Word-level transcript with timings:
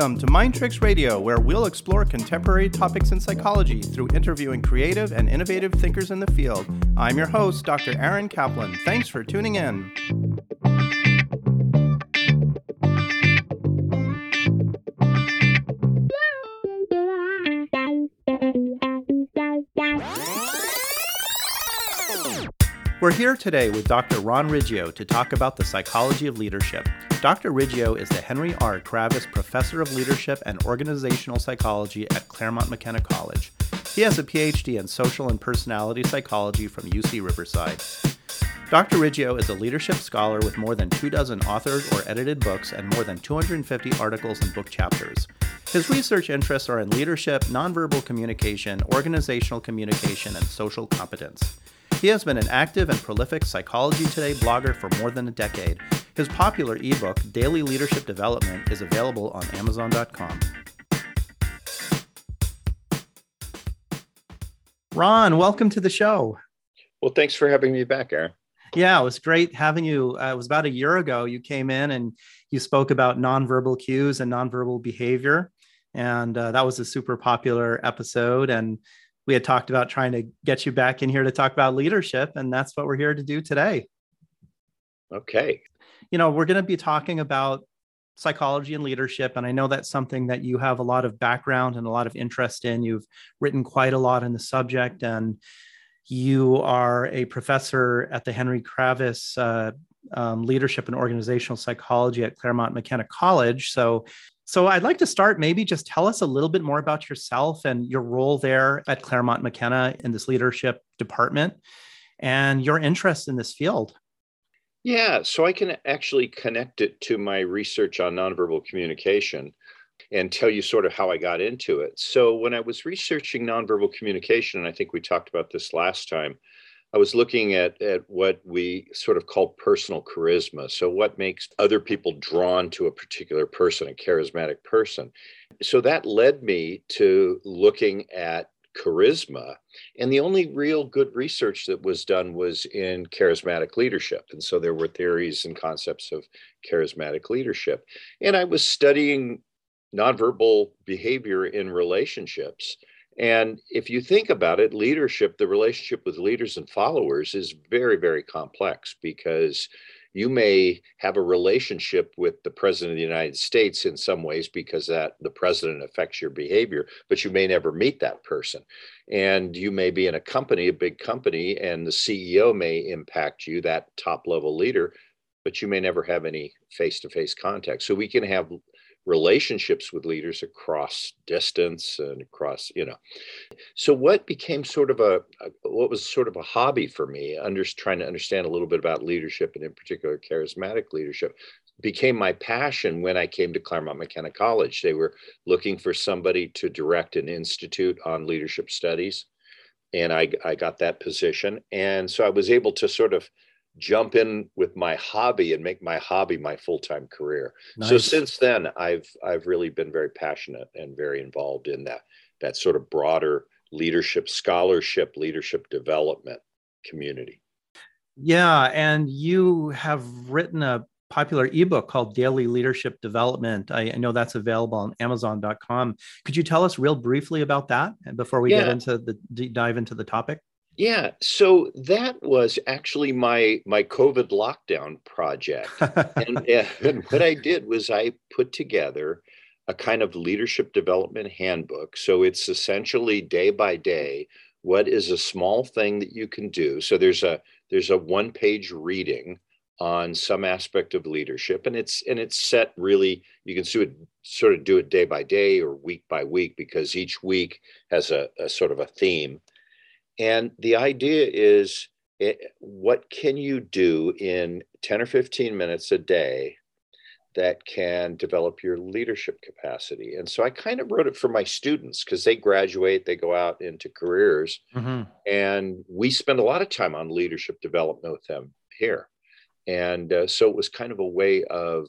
Welcome 0.00 0.18
to 0.20 0.30
Mind 0.32 0.54
Tricks 0.54 0.80
Radio, 0.80 1.20
where 1.20 1.38
we'll 1.38 1.66
explore 1.66 2.06
contemporary 2.06 2.70
topics 2.70 3.12
in 3.12 3.20
psychology 3.20 3.82
through 3.82 4.08
interviewing 4.14 4.62
creative 4.62 5.12
and 5.12 5.28
innovative 5.28 5.74
thinkers 5.74 6.10
in 6.10 6.20
the 6.20 6.26
field. 6.32 6.64
I'm 6.96 7.18
your 7.18 7.26
host, 7.26 7.66
Dr. 7.66 7.94
Aaron 7.98 8.26
Kaplan. 8.26 8.78
Thanks 8.86 9.08
for 9.08 9.22
tuning 9.22 9.56
in. 9.56 9.92
We're 23.00 23.12
here 23.12 23.34
today 23.34 23.70
with 23.70 23.88
Dr. 23.88 24.20
Ron 24.20 24.50
Riggio 24.50 24.94
to 24.94 25.06
talk 25.06 25.32
about 25.32 25.56
the 25.56 25.64
psychology 25.64 26.26
of 26.26 26.36
leadership. 26.36 26.86
Dr. 27.22 27.50
Riggio 27.50 27.98
is 27.98 28.10
the 28.10 28.20
Henry 28.20 28.54
R. 28.56 28.78
Kravis 28.78 29.24
Professor 29.32 29.80
of 29.80 29.94
Leadership 29.94 30.42
and 30.44 30.62
Organizational 30.64 31.38
Psychology 31.38 32.06
at 32.10 32.28
Claremont 32.28 32.68
McKenna 32.68 33.00
College. 33.00 33.52
He 33.94 34.02
has 34.02 34.18
a 34.18 34.22
PhD 34.22 34.78
in 34.78 34.86
Social 34.86 35.30
and 35.30 35.40
Personality 35.40 36.02
Psychology 36.02 36.66
from 36.66 36.90
UC 36.90 37.24
Riverside. 37.24 37.82
Dr. 38.68 38.98
Riggio 38.98 39.40
is 39.40 39.48
a 39.48 39.54
leadership 39.54 39.96
scholar 39.96 40.38
with 40.40 40.58
more 40.58 40.74
than 40.74 40.90
two 40.90 41.08
dozen 41.08 41.40
authored 41.40 41.90
or 41.96 42.06
edited 42.06 42.40
books 42.40 42.74
and 42.74 42.86
more 42.94 43.04
than 43.04 43.16
250 43.16 43.92
articles 43.98 44.42
and 44.42 44.52
book 44.52 44.68
chapters. 44.68 45.26
His 45.70 45.88
research 45.88 46.28
interests 46.28 46.68
are 46.68 46.80
in 46.80 46.90
leadership, 46.90 47.44
nonverbal 47.44 48.04
communication, 48.04 48.82
organizational 48.92 49.62
communication, 49.62 50.36
and 50.36 50.44
social 50.44 50.86
competence. 50.86 51.56
He 52.00 52.08
has 52.08 52.24
been 52.24 52.38
an 52.38 52.48
active 52.48 52.88
and 52.88 52.98
prolific 52.98 53.44
Psychology 53.44 54.06
Today 54.06 54.32
blogger 54.32 54.74
for 54.74 54.88
more 55.00 55.10
than 55.10 55.28
a 55.28 55.30
decade. 55.30 55.76
His 56.14 56.28
popular 56.28 56.76
ebook, 56.76 57.18
Daily 57.30 57.62
Leadership 57.62 58.06
Development, 58.06 58.66
is 58.72 58.80
available 58.80 59.28
on 59.32 59.44
Amazon.com. 59.54 60.40
Ron, 64.94 65.36
welcome 65.36 65.68
to 65.68 65.80
the 65.80 65.90
show. 65.90 66.38
Well, 67.02 67.12
thanks 67.12 67.34
for 67.34 67.50
having 67.50 67.74
me 67.74 67.84
back, 67.84 68.14
Aaron. 68.14 68.32
Yeah, 68.74 68.98
it 68.98 69.04
was 69.04 69.18
great 69.18 69.54
having 69.54 69.84
you. 69.84 70.16
Uh, 70.18 70.32
it 70.32 70.36
was 70.38 70.46
about 70.46 70.64
a 70.64 70.70
year 70.70 70.96
ago 70.96 71.26
you 71.26 71.38
came 71.38 71.68
in 71.68 71.90
and 71.90 72.14
you 72.50 72.60
spoke 72.60 72.90
about 72.90 73.18
nonverbal 73.18 73.78
cues 73.78 74.20
and 74.20 74.32
nonverbal 74.32 74.82
behavior. 74.82 75.52
And 75.92 76.38
uh, 76.38 76.52
that 76.52 76.64
was 76.64 76.78
a 76.78 76.84
super 76.84 77.18
popular 77.18 77.78
episode. 77.84 78.48
And 78.48 78.78
we 79.26 79.34
had 79.34 79.44
talked 79.44 79.70
about 79.70 79.88
trying 79.88 80.12
to 80.12 80.26
get 80.44 80.66
you 80.66 80.72
back 80.72 81.02
in 81.02 81.08
here 81.08 81.22
to 81.22 81.30
talk 81.30 81.52
about 81.52 81.74
leadership, 81.74 82.32
and 82.36 82.52
that's 82.52 82.76
what 82.76 82.86
we're 82.86 82.96
here 82.96 83.14
to 83.14 83.22
do 83.22 83.40
today. 83.40 83.86
Okay. 85.12 85.62
You 86.10 86.18
know, 86.18 86.30
we're 86.30 86.44
going 86.44 86.56
to 86.56 86.62
be 86.62 86.76
talking 86.76 87.20
about 87.20 87.64
psychology 88.16 88.74
and 88.74 88.84
leadership, 88.84 89.36
and 89.36 89.46
I 89.46 89.52
know 89.52 89.66
that's 89.66 89.88
something 89.88 90.28
that 90.28 90.42
you 90.42 90.58
have 90.58 90.78
a 90.78 90.82
lot 90.82 91.04
of 91.04 91.18
background 91.18 91.76
and 91.76 91.86
a 91.86 91.90
lot 91.90 92.06
of 92.06 92.16
interest 92.16 92.64
in. 92.64 92.82
You've 92.82 93.06
written 93.40 93.64
quite 93.64 93.92
a 93.92 93.98
lot 93.98 94.22
in 94.22 94.32
the 94.32 94.38
subject, 94.38 95.02
and 95.02 95.38
you 96.06 96.56
are 96.56 97.06
a 97.06 97.24
professor 97.26 98.08
at 98.10 98.24
the 98.24 98.32
Henry 98.32 98.60
Kravis 98.60 99.38
uh, 99.38 99.72
um, 100.12 100.42
Leadership 100.42 100.86
and 100.88 100.96
Organizational 100.96 101.56
Psychology 101.56 102.24
at 102.24 102.36
Claremont 102.36 102.74
McKenna 102.74 103.04
College. 103.04 103.70
So 103.70 104.06
so 104.50 104.66
I'd 104.66 104.82
like 104.82 104.98
to 104.98 105.06
start 105.06 105.38
maybe 105.38 105.64
just 105.64 105.86
tell 105.86 106.08
us 106.08 106.22
a 106.22 106.26
little 106.26 106.48
bit 106.48 106.62
more 106.62 106.80
about 106.80 107.08
yourself 107.08 107.64
and 107.64 107.86
your 107.86 108.02
role 108.02 108.36
there 108.36 108.82
at 108.88 109.00
Claremont 109.00 109.44
McKenna 109.44 109.94
in 110.02 110.10
this 110.10 110.26
leadership 110.26 110.82
department 110.98 111.54
and 112.18 112.60
your 112.60 112.80
interest 112.80 113.28
in 113.28 113.36
this 113.36 113.54
field. 113.54 113.94
Yeah, 114.82 115.22
so 115.22 115.46
I 115.46 115.52
can 115.52 115.76
actually 115.86 116.26
connect 116.26 116.80
it 116.80 117.00
to 117.02 117.16
my 117.16 117.38
research 117.38 118.00
on 118.00 118.16
nonverbal 118.16 118.64
communication 118.64 119.54
and 120.10 120.32
tell 120.32 120.50
you 120.50 120.62
sort 120.62 120.84
of 120.84 120.92
how 120.92 121.12
I 121.12 121.16
got 121.16 121.40
into 121.40 121.82
it. 121.82 121.92
So 122.00 122.34
when 122.34 122.52
I 122.52 122.58
was 122.58 122.84
researching 122.84 123.46
nonverbal 123.46 123.92
communication, 123.92 124.58
and 124.58 124.68
I 124.68 124.72
think 124.72 124.92
we 124.92 125.00
talked 125.00 125.28
about 125.28 125.52
this 125.52 125.72
last 125.72 126.08
time, 126.08 126.36
I 126.92 126.98
was 126.98 127.14
looking 127.14 127.54
at, 127.54 127.80
at 127.80 128.02
what 128.08 128.40
we 128.44 128.88
sort 128.92 129.16
of 129.16 129.26
call 129.26 129.50
personal 129.50 130.02
charisma. 130.02 130.70
So, 130.70 130.90
what 130.90 131.18
makes 131.18 131.48
other 131.58 131.78
people 131.78 132.16
drawn 132.18 132.68
to 132.70 132.86
a 132.86 132.92
particular 132.92 133.46
person, 133.46 133.88
a 133.88 133.92
charismatic 133.92 134.62
person? 134.64 135.12
So, 135.62 135.80
that 135.82 136.04
led 136.04 136.42
me 136.42 136.82
to 136.88 137.40
looking 137.44 138.10
at 138.10 138.50
charisma. 138.76 139.54
And 139.98 140.12
the 140.12 140.20
only 140.20 140.48
real 140.48 140.84
good 140.84 141.14
research 141.14 141.66
that 141.66 141.82
was 141.82 142.04
done 142.04 142.34
was 142.34 142.66
in 142.66 143.06
charismatic 143.06 143.76
leadership. 143.76 144.26
And 144.32 144.42
so, 144.42 144.58
there 144.58 144.74
were 144.74 144.88
theories 144.88 145.44
and 145.44 145.54
concepts 145.54 146.10
of 146.10 146.24
charismatic 146.70 147.30
leadership. 147.30 147.84
And 148.20 148.36
I 148.36 148.44
was 148.44 148.66
studying 148.66 149.42
nonverbal 149.94 150.70
behavior 150.86 151.46
in 151.46 151.70
relationships 151.70 152.76
and 153.20 153.60
if 153.68 153.90
you 153.90 154.00
think 154.00 154.30
about 154.30 154.60
it, 154.60 154.72
leadership, 154.72 155.36
the 155.36 155.46
relationship 155.46 156.06
with 156.06 156.16
leaders 156.16 156.56
and 156.56 156.68
followers 156.70 157.34
is 157.34 157.54
very, 157.70 157.96
very 157.96 158.22
complex 158.22 158.96
because 159.02 159.68
you 160.14 160.30
may 160.30 160.80
have 160.96 161.18
a 161.18 161.22
relationship 161.22 162.14
with 162.16 162.42
the 162.44 162.50
president 162.50 162.92
of 162.92 162.96
the 162.96 163.02
United 163.02 163.36
States 163.36 163.84
in 163.84 163.94
some 163.94 164.22
ways 164.22 164.48
because 164.48 164.86
that 164.86 165.16
the 165.20 165.28
president 165.28 165.82
affects 165.82 166.22
your 166.22 166.30
behavior, 166.30 166.86
but 167.10 167.22
you 167.22 167.30
may 167.30 167.46
never 167.46 167.72
meet 167.72 168.00
that 168.00 168.24
person. 168.24 168.62
And 169.12 169.54
you 169.54 169.70
may 169.70 169.90
be 169.90 170.06
in 170.06 170.14
a 170.14 170.20
company, 170.20 170.68
a 170.68 170.72
big 170.72 170.98
company, 170.98 171.58
and 171.58 171.86
the 171.86 171.90
CEO 171.90 172.56
may 172.56 172.88
impact 172.88 173.46
you, 173.46 173.60
that 173.60 173.94
top 173.98 174.26
level 174.26 174.56
leader, 174.56 174.94
but 175.44 175.60
you 175.60 175.68
may 175.68 175.80
never 175.80 176.02
have 176.02 176.24
any 176.24 176.54
face 176.70 177.00
to 177.00 177.10
face 177.10 177.34
contact. 177.34 177.82
So 177.82 177.94
we 177.94 178.08
can 178.08 178.24
have 178.24 178.50
relationships 179.10 179.92
with 179.92 180.06
leaders 180.06 180.42
across 180.42 181.12
distance 181.26 181.98
and 181.98 182.22
across 182.22 182.70
you 182.76 182.86
know 182.86 182.96
so 183.74 183.92
what 183.92 184.26
became 184.26 184.62
sort 184.64 184.90
of 184.90 185.00
a, 185.00 185.16
a 185.40 185.50
what 185.68 185.90
was 185.90 186.08
sort 186.08 186.28
of 186.28 186.36
a 186.36 186.42
hobby 186.42 186.86
for 186.86 187.06
me 187.06 187.36
under 187.36 187.64
trying 187.64 187.98
to 187.98 188.06
understand 188.06 188.46
a 188.46 188.50
little 188.50 188.68
bit 188.68 188.78
about 188.78 189.02
leadership 189.02 189.52
and 189.56 189.64
in 189.64 189.72
particular 189.74 190.18
charismatic 190.18 190.92
leadership 190.92 191.34
became 191.80 192.16
my 192.16 192.32
passion 192.32 193.02
when 193.02 193.16
I 193.16 193.26
came 193.26 193.52
to 193.52 193.60
Claremont 193.60 193.98
McKenna 193.98 194.30
College. 194.30 194.82
They 194.82 194.94
were 194.94 195.14
looking 195.46 195.78
for 195.78 195.94
somebody 195.94 196.48
to 196.48 196.68
direct 196.68 197.16
an 197.16 197.28
institute 197.28 197.98
on 198.04 198.26
leadership 198.26 198.70
studies. 198.70 199.26
And 199.92 200.12
I, 200.12 200.28
I 200.44 200.54
got 200.54 200.78
that 200.78 201.00
position. 201.00 201.60
And 201.72 202.08
so 202.10 202.24
I 202.24 202.30
was 202.30 202.50
able 202.50 202.72
to 202.72 202.88
sort 202.88 203.12
of 203.12 203.28
jump 203.80 204.14
in 204.14 204.48
with 204.54 204.76
my 204.76 204.94
hobby 204.96 205.54
and 205.54 205.64
make 205.64 205.82
my 205.82 205.98
hobby 205.98 206.36
my 206.36 206.56
full-time 206.56 207.08
career. 207.10 207.52
Nice. 207.76 207.88
So 207.88 207.98
since 207.98 208.36
then 208.36 208.68
I've 208.76 209.06
I've 209.24 209.46
really 209.46 209.70
been 209.70 209.90
very 209.90 210.10
passionate 210.10 210.68
and 210.74 210.96
very 210.96 211.20
involved 211.20 211.66
in 211.66 211.84
that 211.84 212.02
that 212.40 212.56
sort 212.56 212.76
of 212.76 212.88
broader 212.90 213.46
leadership 213.72 214.28
scholarship 214.28 215.14
leadership 215.16 215.68
development 215.70 216.40
community. 216.84 217.40
Yeah, 218.16 218.64
and 218.74 219.08
you 219.08 219.70
have 219.70 220.04
written 220.28 220.62
a 220.62 220.84
popular 221.08 221.46
ebook 221.46 221.88
called 221.88 222.14
Daily 222.14 222.46
Leadership 222.46 223.00
Development. 223.00 223.70
I, 223.70 223.90
I, 223.92 223.96
know 223.96 224.12
that's 224.12 224.36
available 224.36 224.78
on 224.78 224.94
Amazon.com. 225.00 225.96
Could 226.24 226.36
you 226.36 226.42
tell 226.42 226.64
us 226.64 226.78
real 226.78 226.94
briefly 226.94 227.40
about 227.40 227.68
that 227.68 227.94
before 228.16 228.40
we 228.40 228.52
yeah. 228.52 228.60
get 228.60 228.68
into 228.68 228.98
the 228.98 229.48
dive 229.48 229.76
into 229.76 229.94
the 229.94 230.04
topic? 230.04 230.38
Yeah, 230.80 231.10
so 231.20 231.70
that 231.74 232.22
was 232.22 232.58
actually 232.66 233.12
my 233.12 233.60
my 233.66 233.82
COVID 233.82 234.30
lockdown 234.30 235.04
project, 235.04 235.68
and, 236.16 236.38
and 236.82 237.04
what 237.10 237.20
I 237.20 237.34
did 237.34 237.66
was 237.66 237.90
I 237.90 238.12
put 238.34 238.54
together 238.54 239.20
a 239.68 239.74
kind 239.74 240.00
of 240.00 240.14
leadership 240.14 240.72
development 240.72 241.32
handbook. 241.32 241.98
So 241.98 242.22
it's 242.22 242.48
essentially 242.48 243.20
day 243.20 243.50
by 243.50 243.76
day 243.76 244.26
what 244.62 244.88
is 244.88 245.10
a 245.10 245.18
small 245.18 245.64
thing 245.64 245.98
that 245.98 246.14
you 246.14 246.26
can 246.26 246.48
do. 246.48 246.80
So 246.80 246.96
there's 246.96 247.24
a 247.24 247.42
there's 247.70 247.90
a 247.90 247.98
one 247.98 248.32
page 248.32 248.72
reading 248.72 249.38
on 249.80 250.14
some 250.14 250.46
aspect 250.46 250.94
of 250.94 251.06
leadership 251.06 251.66
and 251.66 251.76
it's 251.76 252.02
and 252.08 252.18
it's 252.18 252.48
set 252.48 252.72
really 252.78 253.22
you 253.44 253.54
can 253.54 253.64
do 253.64 253.82
it 253.82 253.92
sort 254.22 254.54
of 254.54 254.64
do 254.64 254.78
it 254.78 254.88
day 254.88 255.04
by 255.04 255.22
day 255.22 255.60
or 255.60 255.74
week 255.74 256.04
by 256.08 256.24
week 256.24 256.54
because 256.56 256.96
each 256.96 257.22
week 257.22 257.60
has 257.90 258.10
a, 258.10 258.28
a 258.38 258.46
sort 258.46 258.72
of 258.72 258.80
a 258.80 258.86
theme 258.86 259.40
and 260.20 260.50
the 260.58 260.76
idea 260.76 261.28
is 261.32 261.88
it, 262.18 262.38
eh, 262.40 262.46
what 262.58 263.10
can 263.10 263.38
you 263.38 263.58
do 263.58 264.12
in 264.18 264.62
10 264.82 265.00
or 265.00 265.06
15 265.06 265.56
minutes 265.56 265.90
a 265.90 265.98
day 265.98 266.56
that 267.34 267.64
can 267.64 268.16
develop 268.16 268.62
your 268.62 268.76
leadership 268.76 269.40
capacity? 269.42 270.16
And 270.16 270.28
so 270.28 270.44
I 270.44 270.50
kind 270.50 270.80
of 270.80 270.90
wrote 270.90 271.06
it 271.06 271.16
for 271.16 271.28
my 271.28 271.44
students 271.44 272.04
because 272.04 272.22
they 272.22 272.36
graduate, 272.36 273.06
they 273.06 273.16
go 273.16 273.34
out 273.34 273.62
into 273.62 273.88
careers, 273.88 274.60
mm-hmm. 274.76 275.02
and 275.26 275.84
we 275.88 276.10
spend 276.10 276.38
a 276.38 276.44
lot 276.44 276.60
of 276.60 276.68
time 276.68 276.94
on 276.94 277.08
leadership 277.08 277.58
development 277.62 278.12
with 278.12 278.26
them 278.26 278.52
here. 278.78 279.08
And 279.66 280.12
uh, 280.12 280.26
so 280.26 280.50
it 280.50 280.56
was 280.56 280.68
kind 280.68 280.92
of 280.92 280.98
a 280.98 281.06
way 281.06 281.44
of 281.44 281.86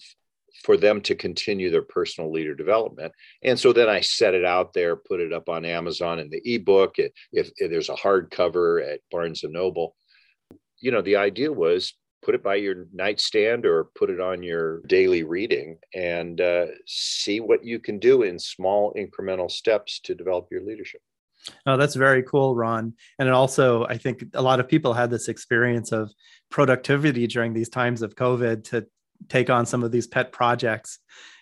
for 0.63 0.77
them 0.77 1.01
to 1.01 1.15
continue 1.15 1.69
their 1.69 1.81
personal 1.81 2.31
leader 2.31 2.55
development. 2.55 3.13
And 3.43 3.59
so 3.59 3.73
then 3.73 3.89
I 3.89 4.01
set 4.01 4.33
it 4.33 4.45
out 4.45 4.73
there, 4.73 4.95
put 4.95 5.19
it 5.19 5.33
up 5.33 5.49
on 5.49 5.65
Amazon 5.65 6.19
in 6.19 6.29
the 6.29 6.41
ebook. 6.43 6.95
If, 6.97 7.11
if 7.31 7.51
there's 7.57 7.89
a 7.89 7.95
hardcover 7.95 8.85
at 8.93 9.01
Barnes 9.11 9.43
and 9.43 9.53
Noble, 9.53 9.95
you 10.79 10.91
know, 10.91 11.01
the 11.01 11.15
idea 11.15 11.51
was 11.51 11.93
put 12.21 12.35
it 12.35 12.43
by 12.43 12.55
your 12.55 12.87
nightstand 12.93 13.65
or 13.65 13.89
put 13.95 14.09
it 14.09 14.19
on 14.19 14.43
your 14.43 14.81
daily 14.81 15.23
reading 15.23 15.77
and 15.95 16.39
uh, 16.39 16.67
see 16.85 17.39
what 17.39 17.65
you 17.65 17.79
can 17.79 17.99
do 17.99 18.23
in 18.23 18.37
small 18.37 18.93
incremental 18.93 19.49
steps 19.49 19.99
to 20.01 20.13
develop 20.13 20.47
your 20.51 20.63
leadership. 20.63 21.01
Oh, 21.65 21.77
that's 21.77 21.95
very 21.95 22.21
cool, 22.21 22.55
Ron. 22.55 22.93
And 23.17 23.29
also, 23.29 23.85
I 23.85 23.97
think 23.97 24.23
a 24.35 24.41
lot 24.41 24.59
of 24.59 24.67
people 24.67 24.93
had 24.93 25.09
this 25.09 25.27
experience 25.27 25.91
of 25.91 26.11
productivity 26.51 27.25
during 27.25 27.53
these 27.53 27.69
times 27.69 28.03
of 28.03 28.15
COVID 28.15 28.63
to 28.65 28.85
take 29.29 29.49
on 29.49 29.65
some 29.65 29.83
of 29.83 29.91
these 29.91 30.07
pet 30.07 30.31
projects. 30.31 30.99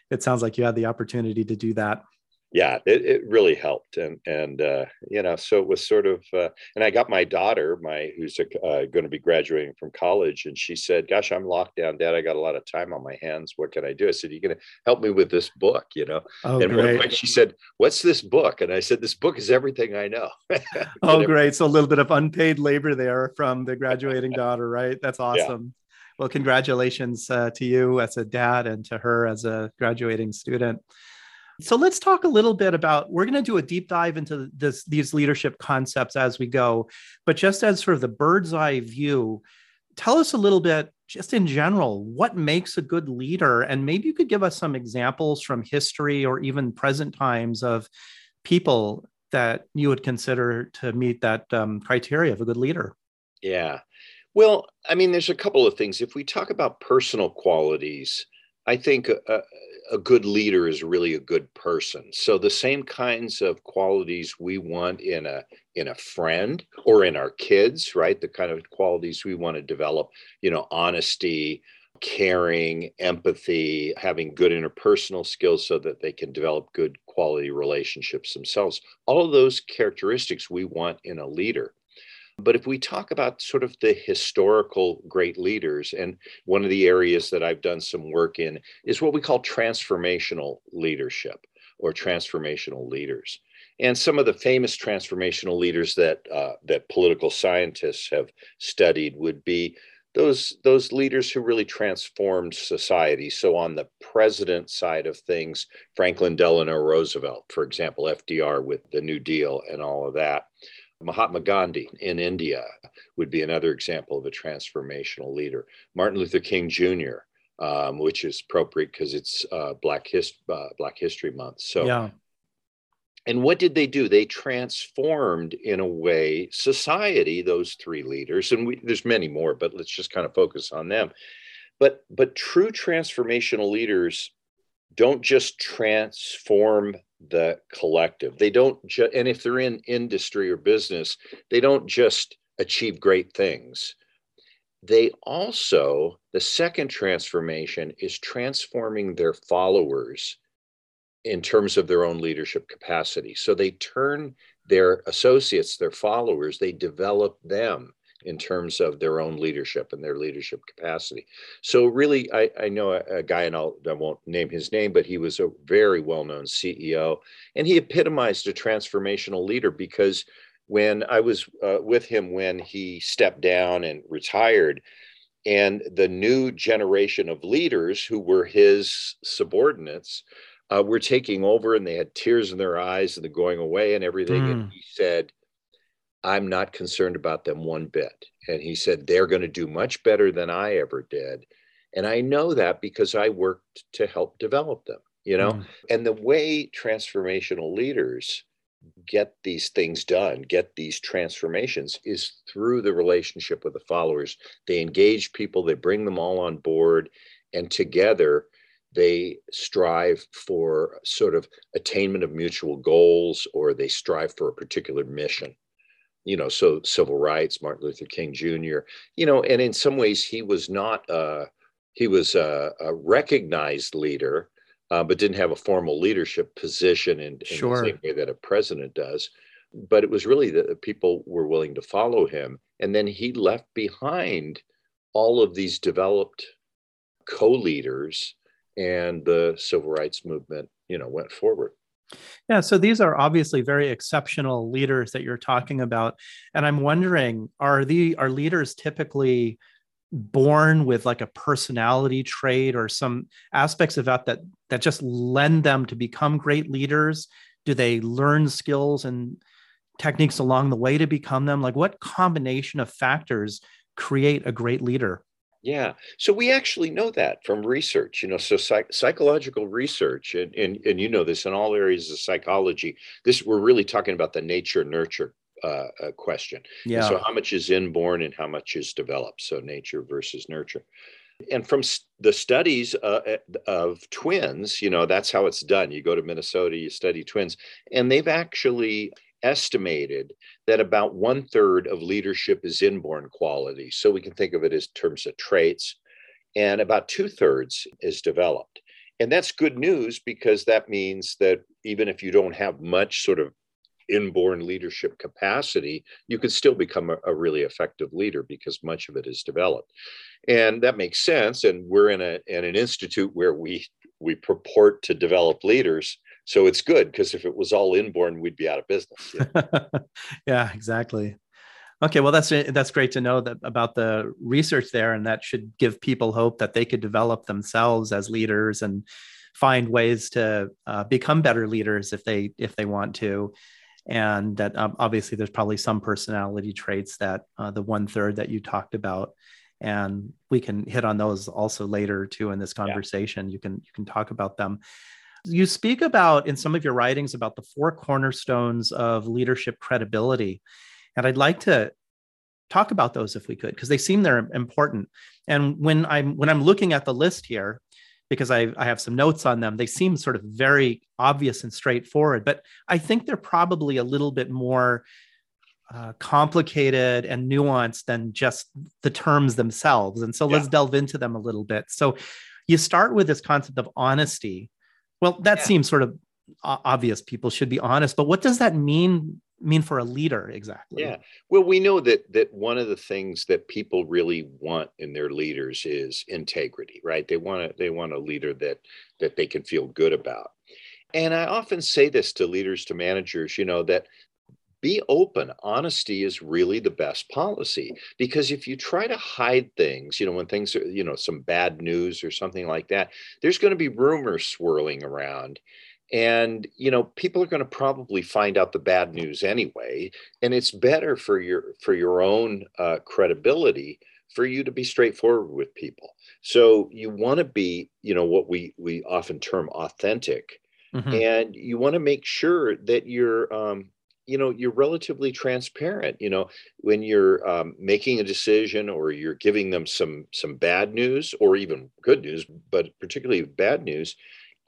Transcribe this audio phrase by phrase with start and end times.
[0.10, 2.04] It sounds like you had the opportunity to do that
[2.52, 6.24] yeah, it, it really helped, and and uh, you know, so it was sort of,
[6.34, 10.46] uh, and I got my daughter, my who's uh, going to be graduating from college,
[10.46, 12.16] and she said, "Gosh, I'm locked down, Dad.
[12.16, 13.54] I got a lot of time on my hands.
[13.56, 16.06] What can I do?" I said, "You're going to help me with this book, you
[16.06, 17.00] know." Oh, and great.
[17.00, 20.30] point she said, "What's this book?" And I said, "This book is everything I know."
[21.04, 21.54] oh, great!
[21.54, 24.98] So a little bit of unpaid labor there from the graduating daughter, right?
[25.00, 25.76] That's awesome.
[26.20, 30.84] Well, congratulations uh, to you as a dad and to her as a graduating student.
[31.62, 34.50] So let's talk a little bit about we're going to do a deep dive into
[34.54, 36.90] this these leadership concepts as we go,
[37.26, 39.42] but just as sort of the bird's eye view,
[39.96, 44.06] tell us a little bit just in general what makes a good leader and maybe
[44.08, 47.90] you could give us some examples from history or even present times of
[48.44, 52.96] people that you would consider to meet that um, criteria of a good leader.
[53.42, 53.80] Yeah.
[54.36, 56.02] Well, I mean, there's a couple of things.
[56.02, 58.26] If we talk about personal qualities,
[58.68, 59.42] I think a,
[59.92, 62.12] a, good leader is really a good person.
[62.14, 65.44] So the same kinds of qualities we want in a
[65.76, 68.22] in a friend or in our kids, right?
[68.22, 70.10] The kind of qualities we want to develop,
[70.42, 71.64] you know, honesty,
[72.02, 78.82] caring, empathy, having good interpersonal skills so that they can develop good quality relationships themselves.
[79.08, 81.74] All of those characteristics we want in a leader.
[82.44, 86.88] But if we talk about sort of the historical great leaders, and one of the
[86.88, 91.46] areas that I've done some work in is what we call transformational leadership
[91.80, 93.40] or transformational leaders.
[93.80, 99.44] And some of the famous transformational leaders that uh, that political scientists have studied would
[99.46, 99.78] be
[100.16, 103.30] those those leaders who really transformed society.
[103.30, 109.02] So on the president side of things, Franklin Delano Roosevelt, for example, FDR with the
[109.02, 110.48] New Deal and all of that.
[111.02, 112.64] Mahatma Gandhi in India
[113.16, 115.66] would be another example of a transformational leader.
[115.96, 117.20] Martin Luther King Jr.,
[117.60, 121.62] um, which is appropriate because it's uh, Black, Hist- uh, Black History Month.
[121.62, 122.10] So, yeah.
[123.26, 124.08] And what did they do?
[124.08, 127.42] They transformed, in a way, society.
[127.42, 130.88] Those three leaders, and we, there's many more, but let's just kind of focus on
[130.88, 131.12] them.
[131.80, 134.32] But but true transformational leaders
[134.96, 136.96] don't just transform
[137.28, 138.38] the collective.
[138.38, 141.18] They don't just, and if they're in industry or business,
[141.50, 143.96] they don't just achieve great things.
[144.84, 150.38] They also, the second transformation is transforming their followers
[151.26, 153.36] in terms of their own leadership capacity.
[153.36, 154.36] So they turn
[154.68, 157.94] their associates, their followers, they develop them
[158.26, 161.26] in terms of their own leadership and their leadership capacity.
[161.62, 164.92] So really, I, I know a, a, guy, and I'll, I won't name his name,
[164.92, 167.18] but he was a very well-known CEO,
[167.56, 170.26] and he epitomized a transformational leader because
[170.68, 174.82] when I was uh, with him when he stepped down and retired,
[175.46, 180.24] and the new generation of leaders who were his subordinates
[180.70, 183.96] uh, were taking over, and they had tears in their eyes and they're going away
[183.96, 184.52] and everything, mm.
[184.52, 185.32] and he said
[186.24, 188.26] I'm not concerned about them one bit.
[188.48, 191.46] And he said, they're going to do much better than I ever did.
[191.96, 195.54] And I know that because I worked to help develop them, you know?
[195.54, 195.66] Mm.
[195.90, 198.44] And the way transformational leaders
[199.08, 204.38] get these things done, get these transformations is through the relationship with the followers.
[204.68, 207.10] They engage people, they bring them all on board,
[207.54, 208.46] and together
[208.94, 215.04] they strive for sort of attainment of mutual goals or they strive for a particular
[215.04, 215.56] mission
[216.26, 218.80] you know, so civil rights, Martin Luther King Jr.,
[219.16, 221.46] you know, and in some ways he was not, uh,
[221.94, 224.50] he was a, a recognized leader,
[224.92, 227.82] uh, but didn't have a formal leadership position in, in sure.
[227.82, 229.30] the same way that a president does.
[229.74, 232.60] But it was really that people were willing to follow him.
[232.80, 234.62] And then he left behind
[235.14, 236.46] all of these developed
[237.26, 238.36] co leaders,
[238.78, 241.72] and the civil rights movement, you know, went forward.
[242.50, 246.16] Yeah, so these are obviously very exceptional leaders that you're talking about,
[246.54, 249.60] and I'm wondering, are the are leaders typically
[250.12, 254.40] born with like a personality trait or some aspects of that that
[254.70, 257.28] that just lend them to become great leaders?
[257.66, 259.38] Do they learn skills and
[260.00, 261.62] techniques along the way to become them?
[261.62, 263.62] Like, what combination of factors
[263.98, 265.24] create a great leader?
[265.62, 265.94] Yeah.
[266.18, 270.80] So we actually know that from research, you know, so psych- psychological research, and, and,
[270.86, 274.42] and you know this in all areas of psychology, this we're really talking about the
[274.42, 276.62] nature nurture uh, question.
[276.86, 277.02] Yeah.
[277.02, 279.42] so how much is inborn and how much is developed?
[279.42, 280.84] So nature versus nurture.
[281.52, 281.82] And from
[282.20, 285.92] the studies uh, eh, of twins, you know, that's how it's done.
[285.92, 287.56] You go to Minnesota, you study twins,
[287.92, 290.34] and they've actually estimated
[290.68, 293.90] that about one third of leadership is inborn quality.
[293.92, 295.96] So we can think of it as terms of traits,
[296.56, 298.80] and about two thirds is developed.
[299.20, 303.40] And that's good news because that means that even if you don't have much sort
[303.40, 303.54] of
[304.10, 309.16] inborn leadership capacity, you can still become a, a, really effective leader because much of
[309.16, 309.92] it is developed.
[310.48, 311.64] And that makes sense.
[311.64, 313.86] And we're in, a, in an institute where we,
[314.20, 316.18] we purport to develop leaders.
[316.50, 319.36] So it's good because if it was all inborn, we'd be out of business.
[319.36, 319.84] Yeah,
[320.48, 321.36] yeah exactly.
[322.02, 325.72] Okay, well that's that's great to know that about the research there, and that should
[325.78, 329.04] give people hope that they could develop themselves as leaders and
[329.54, 333.54] find ways to uh, become better leaders if they if they want to
[334.08, 338.50] and that um, obviously there's probably some personality traits that uh, the one third that
[338.50, 339.34] you talked about
[339.82, 343.54] and we can hit on those also later too in this conversation yeah.
[343.54, 344.80] you can you can talk about them
[345.46, 350.62] you speak about in some of your writings about the four cornerstones of leadership credibility
[351.16, 351.92] and i'd like to
[352.70, 355.10] talk about those if we could because they seem they're important
[355.48, 357.82] and when i'm when i'm looking at the list here
[358.30, 359.76] because I, I have some notes on them.
[359.76, 364.32] They seem sort of very obvious and straightforward, but I think they're probably a little
[364.32, 365.04] bit more
[365.94, 368.68] uh, complicated and nuanced than just
[369.02, 370.22] the terms themselves.
[370.22, 370.58] And so yeah.
[370.58, 371.86] let's delve into them a little bit.
[371.90, 372.16] So
[372.68, 374.70] you start with this concept of honesty.
[375.22, 375.64] Well, that yeah.
[375.64, 376.18] seems sort of
[376.64, 377.22] obvious.
[377.22, 381.18] People should be honest, but what does that mean mean for a leader exactly yeah
[381.50, 385.30] well we know that that one of the things that people really want in their
[385.30, 388.80] leaders is integrity right they want to they want a leader that
[389.20, 390.52] that they can feel good about
[391.14, 394.08] and i often say this to leaders to managers you know that
[394.82, 395.52] be open.
[395.64, 400.32] Honesty is really the best policy because if you try to hide things you know
[400.32, 403.78] when things are you know some bad news or something like that there's going to
[403.78, 405.60] be rumors swirling around.
[406.12, 410.12] And you know people are going to probably find out the bad news anyway.
[410.42, 414.00] And it's better for your for your own uh, credibility
[414.34, 416.10] for you to be straightforward with people.
[416.42, 420.60] So you want to be you know what we we often term authentic.
[420.96, 421.14] Mm-hmm.
[421.14, 423.90] and you want to make sure that you're um,
[424.30, 429.36] you know you're relatively transparent you know when you're um, making a decision or you're
[429.36, 434.16] giving them some some bad news or even good news but particularly bad news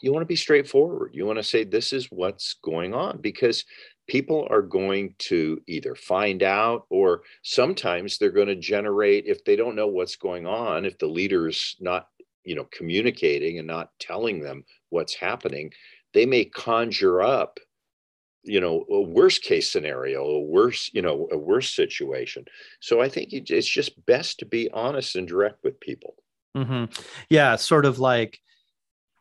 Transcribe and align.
you 0.02 0.12
want 0.12 0.24
to 0.24 0.28
be 0.28 0.36
straightforward. 0.36 1.12
You 1.14 1.26
want 1.26 1.38
to 1.38 1.44
say, 1.44 1.64
this 1.64 1.94
is 1.94 2.08
what's 2.08 2.56
going 2.64 2.94
on 2.94 3.22
because 3.22 3.64
people 4.08 4.48
are 4.50 4.64
going 4.64 5.16
to 5.20 5.62
either 5.68 5.96
find 5.96 6.44
out 6.44 6.86
or 6.90 7.22
sometimes 7.44 8.18
they're 8.18 8.32
going 8.32 8.48
to 8.48 8.56
generate, 8.56 9.26
if 9.28 9.44
they 9.46 9.56
don't 9.56 9.76
know 9.76 9.88
what's 9.88 10.16
going 10.16 10.46
on, 10.46 10.86
if 10.86 10.98
the 10.98 11.08
leader's 11.08 11.76
not, 11.80 12.08
you 12.44 12.56
know, 12.56 12.68
communicating 12.72 13.60
and 13.60 13.68
not 13.68 13.92
telling 14.00 14.42
them 14.42 14.66
what's 14.90 15.14
happening, 15.14 15.72
they 16.14 16.26
may 16.26 16.46
conjure 16.46 17.22
up 17.22 17.60
you 18.44 18.60
know 18.60 18.86
a 18.90 19.02
worst 19.02 19.44
case 19.44 19.72
scenario 19.72 20.24
a 20.24 20.42
worse 20.42 20.90
you 20.94 21.02
know 21.02 21.28
a 21.32 21.38
worse 21.38 21.72
situation. 21.72 22.46
So 22.80 23.02
i 23.02 23.10
think 23.10 23.30
it's 23.32 23.68
just 23.68 24.06
best 24.06 24.40
to 24.40 24.46
be 24.46 24.70
honest 24.72 25.16
and 25.16 25.28
direct 25.28 25.64
with 25.64 25.80
people. 25.80 26.16
Mm-hmm. 26.58 26.86
yeah 27.30 27.56
sort 27.56 27.86
of 27.86 27.98
like 28.00 28.38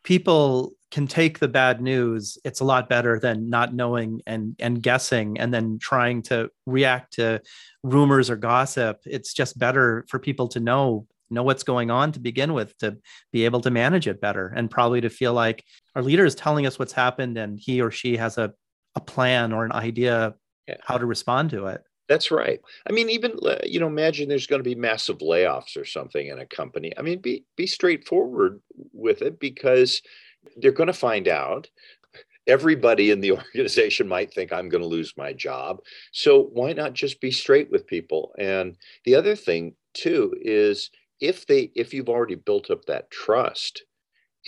people 0.03 0.73
can 0.91 1.07
take 1.07 1.39
the 1.39 1.47
bad 1.47 1.81
news 1.81 2.39
it's 2.45 2.59
a 2.59 2.65
lot 2.65 2.89
better 2.89 3.21
than 3.21 3.49
not 3.49 3.73
knowing 3.73 4.21
and 4.27 4.57
and 4.59 4.83
guessing 4.83 5.39
and 5.39 5.55
then 5.55 5.79
trying 5.79 6.23
to 6.23 6.51
react 6.67 7.15
to 7.15 7.41
rumors 7.83 8.31
or 8.31 8.37
gossip. 8.37 9.01
It's 9.07 9.33
just 9.33 9.59
better 9.59 10.05
for 10.09 10.19
people 10.19 10.49
to 10.49 10.61
know 10.61 11.07
know 11.31 11.45
what's 11.45 11.63
going 11.63 11.91
on 11.91 12.11
to 12.13 12.21
begin 12.21 12.53
with 12.53 12.77
to 12.79 12.99
be 13.33 13.45
able 13.45 13.61
to 13.61 13.71
manage 13.71 14.09
it 14.09 14.21
better 14.21 14.53
and 14.57 14.71
probably 14.71 15.01
to 15.01 15.09
feel 15.09 15.33
like 15.33 15.65
our 15.95 16.03
leader 16.03 16.25
is 16.25 16.35
telling 16.35 16.67
us 16.67 16.79
what's 16.79 16.93
happened 16.93 17.39
and 17.39 17.59
he 17.61 17.81
or 17.81 17.93
she 17.93 18.17
has 18.17 18.37
a, 18.37 18.53
a 18.95 19.01
plan 19.01 19.53
or 19.53 19.65
an 19.65 19.73
idea 19.73 20.35
yeah. 20.67 20.77
how 20.83 20.99
to 20.99 21.07
respond 21.07 21.51
to 21.51 21.67
it 21.67 21.85
that's 22.11 22.33
right. 22.33 22.61
I 22.89 22.93
mean, 22.93 23.09
even 23.09 23.39
you 23.65 23.79
know, 23.79 23.87
imagine 23.87 24.29
there's 24.29 24.49
going 24.49 24.59
to 24.59 24.69
be 24.69 24.75
massive 24.75 25.19
layoffs 25.19 25.77
or 25.77 25.85
something 25.85 26.27
in 26.27 26.41
a 26.41 26.47
company. 26.47 26.93
I 26.99 27.03
mean, 27.03 27.21
be 27.21 27.45
be 27.57 27.69
straightforward 27.69 28.61
with 28.93 29.23
it 29.23 29.39
because 29.39 30.03
they're 30.57 30.73
going 30.73 30.89
to 30.89 30.93
find 30.93 31.29
out. 31.29 31.71
Everybody 32.49 33.13
in 33.13 33.21
the 33.21 33.33
organization 33.33 34.09
might 34.09 34.35
think 34.35 34.53
I'm 34.53 34.69
going 34.69 34.83
to 34.83 34.89
lose 34.89 35.15
my 35.17 35.33
job. 35.33 35.83
So 36.11 36.49
why 36.53 36.73
not 36.73 36.95
just 36.95 37.21
be 37.21 37.31
straight 37.31 37.71
with 37.71 37.87
people? 37.87 38.33
And 38.39 38.77
the 39.05 39.15
other 39.15 39.37
thing 39.37 39.77
too 39.95 40.35
is 40.41 40.91
if 41.21 41.47
they 41.47 41.71
if 41.77 41.95
you've 41.95 42.09
already 42.09 42.35
built 42.35 42.73
up 42.73 42.87
that 42.87 43.13
trust 43.13 43.85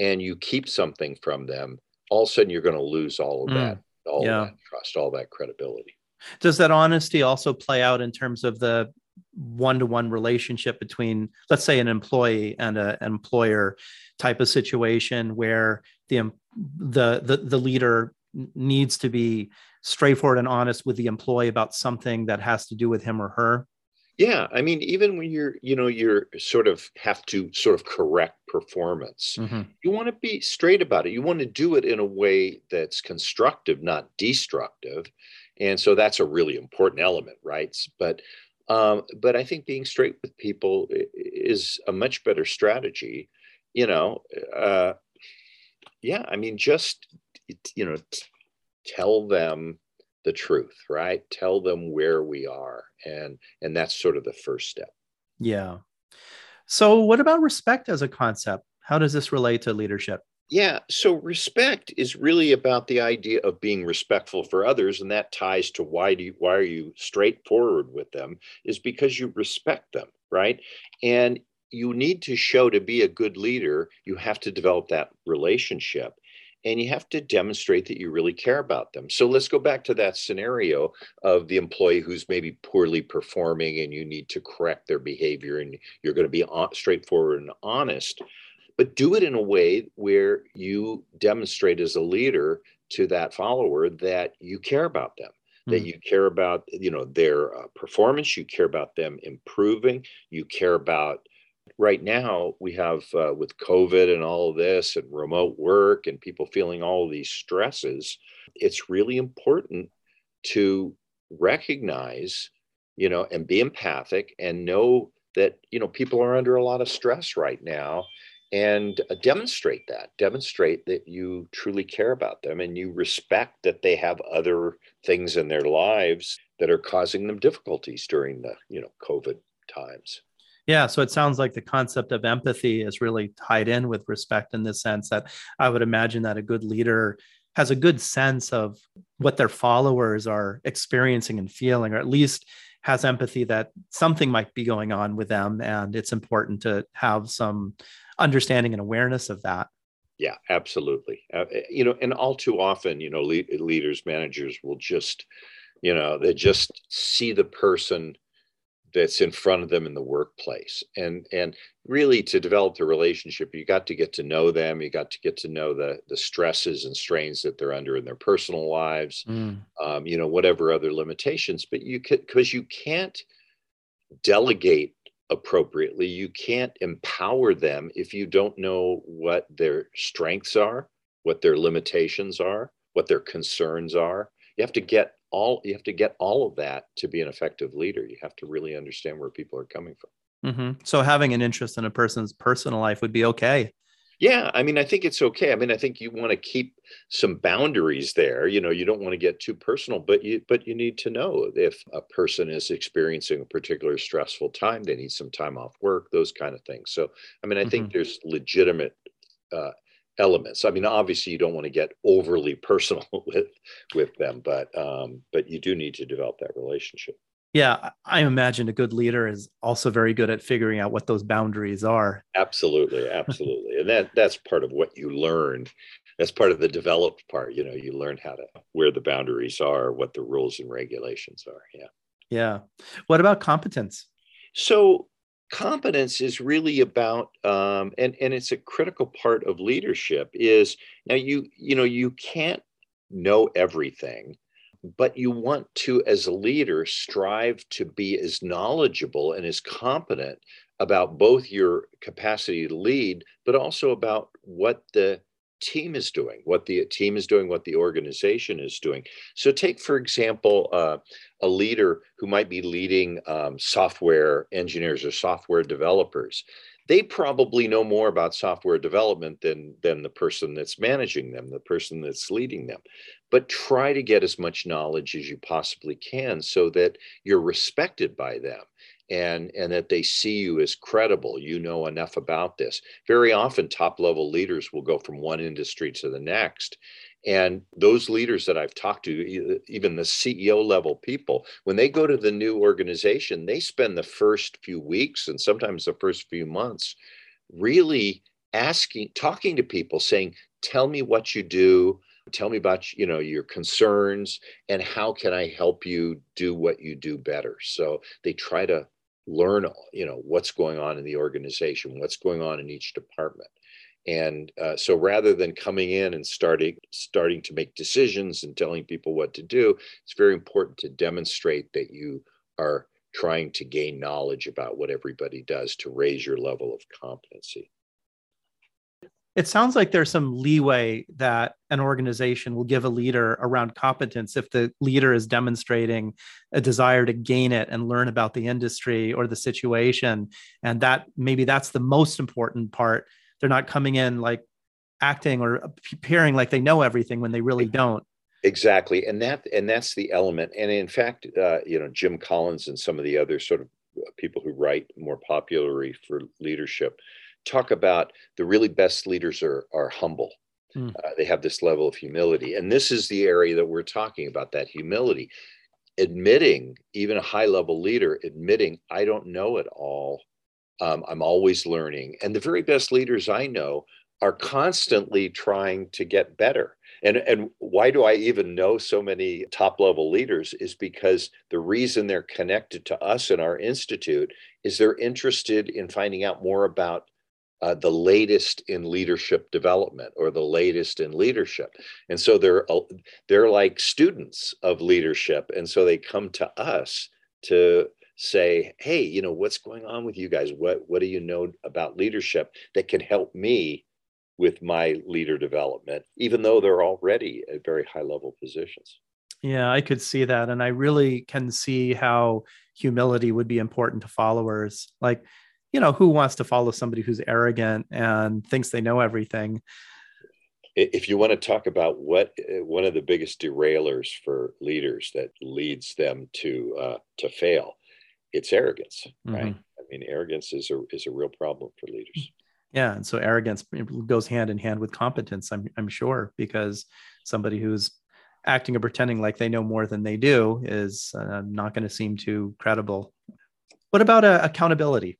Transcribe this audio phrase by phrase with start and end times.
[0.00, 1.78] and you keep something from them,
[2.10, 4.44] all of a sudden you're going to lose all of mm, that, all yeah.
[4.44, 5.94] that trust, all that credibility.
[6.40, 8.92] Does that honesty also play out in terms of the
[9.34, 13.76] one-to-one relationship between let's say an employee and a, an employer
[14.18, 16.30] type of situation where the,
[16.78, 18.14] the the the leader
[18.54, 19.50] needs to be
[19.82, 23.30] straightforward and honest with the employee about something that has to do with him or
[23.30, 23.66] her
[24.18, 27.84] yeah i mean even when you're you know you're sort of have to sort of
[27.84, 29.36] correct performance.
[29.38, 29.62] Mm-hmm.
[29.82, 31.12] you want to be straight about it.
[31.12, 35.06] You want to do it in a way that's constructive not destructive.
[35.58, 37.74] And so that's a really important element right?
[37.98, 38.20] But
[38.68, 43.28] um, but i think being straight with people is a much better strategy
[43.74, 44.22] you know?
[44.54, 44.92] Uh,
[46.00, 47.06] yeah i mean just
[47.74, 47.96] you know
[48.86, 49.78] tell them
[50.24, 51.22] the truth right?
[51.30, 54.92] Tell them where we are and and that's sort of the first step.
[55.40, 55.78] Yeah
[56.72, 61.14] so what about respect as a concept how does this relate to leadership Yeah, so
[61.14, 65.82] respect is really about the idea of being respectful for others, and that ties to
[65.82, 68.38] why do you, why are you straightforward with them?
[68.64, 70.60] Is because you respect them, right?
[71.02, 75.08] And you need to show to be a good leader, you have to develop that
[75.26, 76.12] relationship
[76.64, 79.10] and you have to demonstrate that you really care about them.
[79.10, 80.92] So let's go back to that scenario
[81.22, 85.76] of the employee who's maybe poorly performing and you need to correct their behavior and
[86.02, 88.22] you're going to be straightforward and honest,
[88.76, 93.88] but do it in a way where you demonstrate as a leader to that follower
[93.88, 95.30] that you care about them
[95.66, 95.86] that hmm.
[95.86, 100.74] you care about you know their uh, performance you care about them improving you care
[100.74, 101.26] about
[101.78, 106.20] right now we have uh, with covid and all of this and remote work and
[106.20, 108.18] people feeling all these stresses
[108.54, 109.88] it's really important
[110.42, 110.94] to
[111.38, 112.50] recognize
[112.96, 116.80] you know and be empathic and know that you know people are under a lot
[116.80, 118.04] of stress right now
[118.52, 123.80] and uh, demonstrate that demonstrate that you truly care about them and you respect that
[123.82, 124.76] they have other
[125.06, 129.38] things in their lives that are causing them difficulties during the you know covid
[129.72, 130.22] times
[130.66, 134.54] yeah, so it sounds like the concept of empathy is really tied in with respect
[134.54, 137.18] in the sense that I would imagine that a good leader
[137.56, 138.78] has a good sense of
[139.18, 142.48] what their followers are experiencing and feeling, or at least
[142.82, 145.60] has empathy that something might be going on with them.
[145.60, 147.74] And it's important to have some
[148.18, 149.68] understanding and awareness of that.
[150.18, 151.22] Yeah, absolutely.
[151.32, 155.26] Uh, eh, you know, and all too often, you know, le- leaders, managers will just,
[155.82, 158.14] you know, they just see the person
[158.94, 160.82] that's in front of them in the workplace.
[160.96, 161.56] And and
[161.86, 164.80] really to develop the relationship you got to get to know them.
[164.80, 168.04] You got to get to know the the stresses and strains that they're under in
[168.04, 169.58] their personal lives mm.
[169.82, 171.64] um, you know whatever other limitations.
[171.64, 173.18] But you could because you can't
[174.22, 174.94] delegate
[175.30, 176.06] appropriately.
[176.06, 180.88] You can't empower them if you don't know what their strengths are
[181.24, 184.30] what their limitations are what their concerns are.
[184.56, 187.28] You have to get all you have to get all of that to be an
[187.28, 188.06] effective leader.
[188.06, 190.10] You have to really understand where people are coming from.
[190.44, 190.70] Mm-hmm.
[190.82, 193.72] so having an interest in a person's personal life would be okay.
[194.18, 195.52] Yeah i mean i think it's okay.
[195.52, 196.74] I mean i think you want to keep
[197.10, 198.48] some boundaries there.
[198.48, 201.10] You know you don't want to get too personal but you but you need to
[201.10, 205.74] know if a person is experiencing a particular stressful time they need some time off
[205.80, 206.90] work those kind of things.
[206.92, 207.12] So
[207.44, 207.70] i mean i mm-hmm.
[207.70, 208.96] think there's legitimate
[209.52, 209.70] uh,
[210.18, 210.64] elements.
[210.64, 213.48] I mean, obviously, you don't want to get overly personal with
[213.94, 217.16] with them, but um, but you do need to develop that relationship.
[217.52, 221.22] Yeah, I imagine a good leader is also very good at figuring out what those
[221.22, 222.24] boundaries are.
[222.34, 225.70] Absolutely, absolutely, and that that's part of what you learned.
[226.18, 227.54] That's part of the developed part.
[227.54, 231.44] You know, you learn how to where the boundaries are, what the rules and regulations
[231.46, 231.62] are.
[231.74, 231.86] Yeah.
[232.30, 232.58] Yeah.
[233.08, 234.06] What about competence?
[234.54, 235.08] So
[235.52, 241.14] competence is really about um, and and it's a critical part of leadership is now
[241.14, 242.62] you you know you can't
[243.10, 244.34] know everything
[244.96, 250.38] but you want to as a leader strive to be as knowledgeable and as competent
[250.80, 255.20] about both your capacity to lead but also about what the
[255.62, 259.04] team is doing, what the team is doing, what the organization is doing.
[259.34, 260.98] So, take for example uh,
[261.40, 266.44] a leader who might be leading um, software engineers or software developers.
[266.88, 271.60] They probably know more about software development than than the person that's managing them, the
[271.60, 272.80] person that's leading them.
[273.30, 278.16] But try to get as much knowledge as you possibly can so that you're respected
[278.16, 278.60] by them
[279.10, 283.68] and and that they see you as credible you know enough about this very often
[283.68, 286.78] top level leaders will go from one industry to the next
[287.24, 291.88] and those leaders that I've talked to, uh, even the CEO level people, when they
[291.88, 296.28] go to the new organization, they spend the first few weeks and sometimes the first
[296.28, 296.96] few months
[297.52, 302.00] really asking, talking to people, saying, Tell me what you do.
[302.30, 306.80] Tell me about you know your concerns and how can I help you do what
[306.80, 307.56] you do better.
[307.60, 308.86] So they try to
[309.26, 313.50] learn you know what's going on in the organization what's going on in each department
[314.06, 318.84] and uh, so rather than coming in and starting starting to make decisions and telling
[318.84, 322.22] people what to do it's very important to demonstrate that you
[322.58, 327.70] are trying to gain knowledge about what everybody does to raise your level of competency
[329.34, 334.36] it sounds like there's some leeway that an organization will give a leader around competence
[334.36, 336.12] if the leader is demonstrating
[336.52, 340.28] a desire to gain it and learn about the industry or the situation.
[340.62, 343.06] And that maybe that's the most important part.
[343.40, 344.42] They're not coming in like
[345.00, 348.04] acting or appearing like they know everything when they really don't.
[348.44, 349.06] Exactly.
[349.06, 350.52] And that and that's the element.
[350.58, 353.68] And in fact uh, you know jim collins and some of the other sort of
[354.16, 357.00] people who write more popularly for leadership
[357.44, 360.30] talk about the really best leaders are, are humble.
[360.76, 360.94] Mm.
[360.96, 362.54] Uh, they have this level of humility.
[362.54, 365.30] And this is the area that we're talking about that humility.
[365.98, 370.22] Admitting, even a high level leader, admitting, I don't know it all.
[370.80, 372.16] Um, I'm always learning.
[372.22, 373.84] And the very best leaders I know
[374.22, 376.76] are constantly trying to get better.
[377.02, 381.58] And, and why do I even know so many top level leaders is because the
[381.58, 386.64] reason they're connected to us in our institute is they're interested in finding out more
[386.64, 387.08] about
[387.62, 391.70] uh, the latest in leadership development or the latest in leadership
[392.08, 392.80] and so they're uh,
[393.28, 397.08] they're like students of leadership and so they come to us
[397.42, 401.20] to say hey you know what's going on with you guys what what do you
[401.20, 403.84] know about leadership that can help me
[404.38, 408.98] with my leader development, even though they're already at very high level positions.
[409.42, 410.48] Yeah, I could see that.
[410.48, 412.42] And I really can see how
[412.74, 414.92] humility would be important to followers.
[415.00, 415.24] Like,
[415.72, 419.62] you know, who wants to follow somebody who's arrogant and thinks they know everything?
[420.74, 425.10] If you want to talk about what uh, one of the biggest derailers for leaders
[425.14, 427.74] that leads them to uh, to fail,
[428.32, 429.34] it's arrogance, mm-hmm.
[429.34, 429.54] right?
[429.78, 432.32] I mean, arrogance is a is a real problem for leaders.
[432.72, 433.64] Yeah, and so arrogance
[434.06, 435.52] goes hand in hand with competence.
[435.52, 436.86] I'm I'm sure because
[437.24, 437.90] somebody who's
[438.46, 441.90] acting or pretending like they know more than they do is uh, not going to
[441.90, 443.12] seem too credible.
[443.90, 445.18] What about uh, accountability?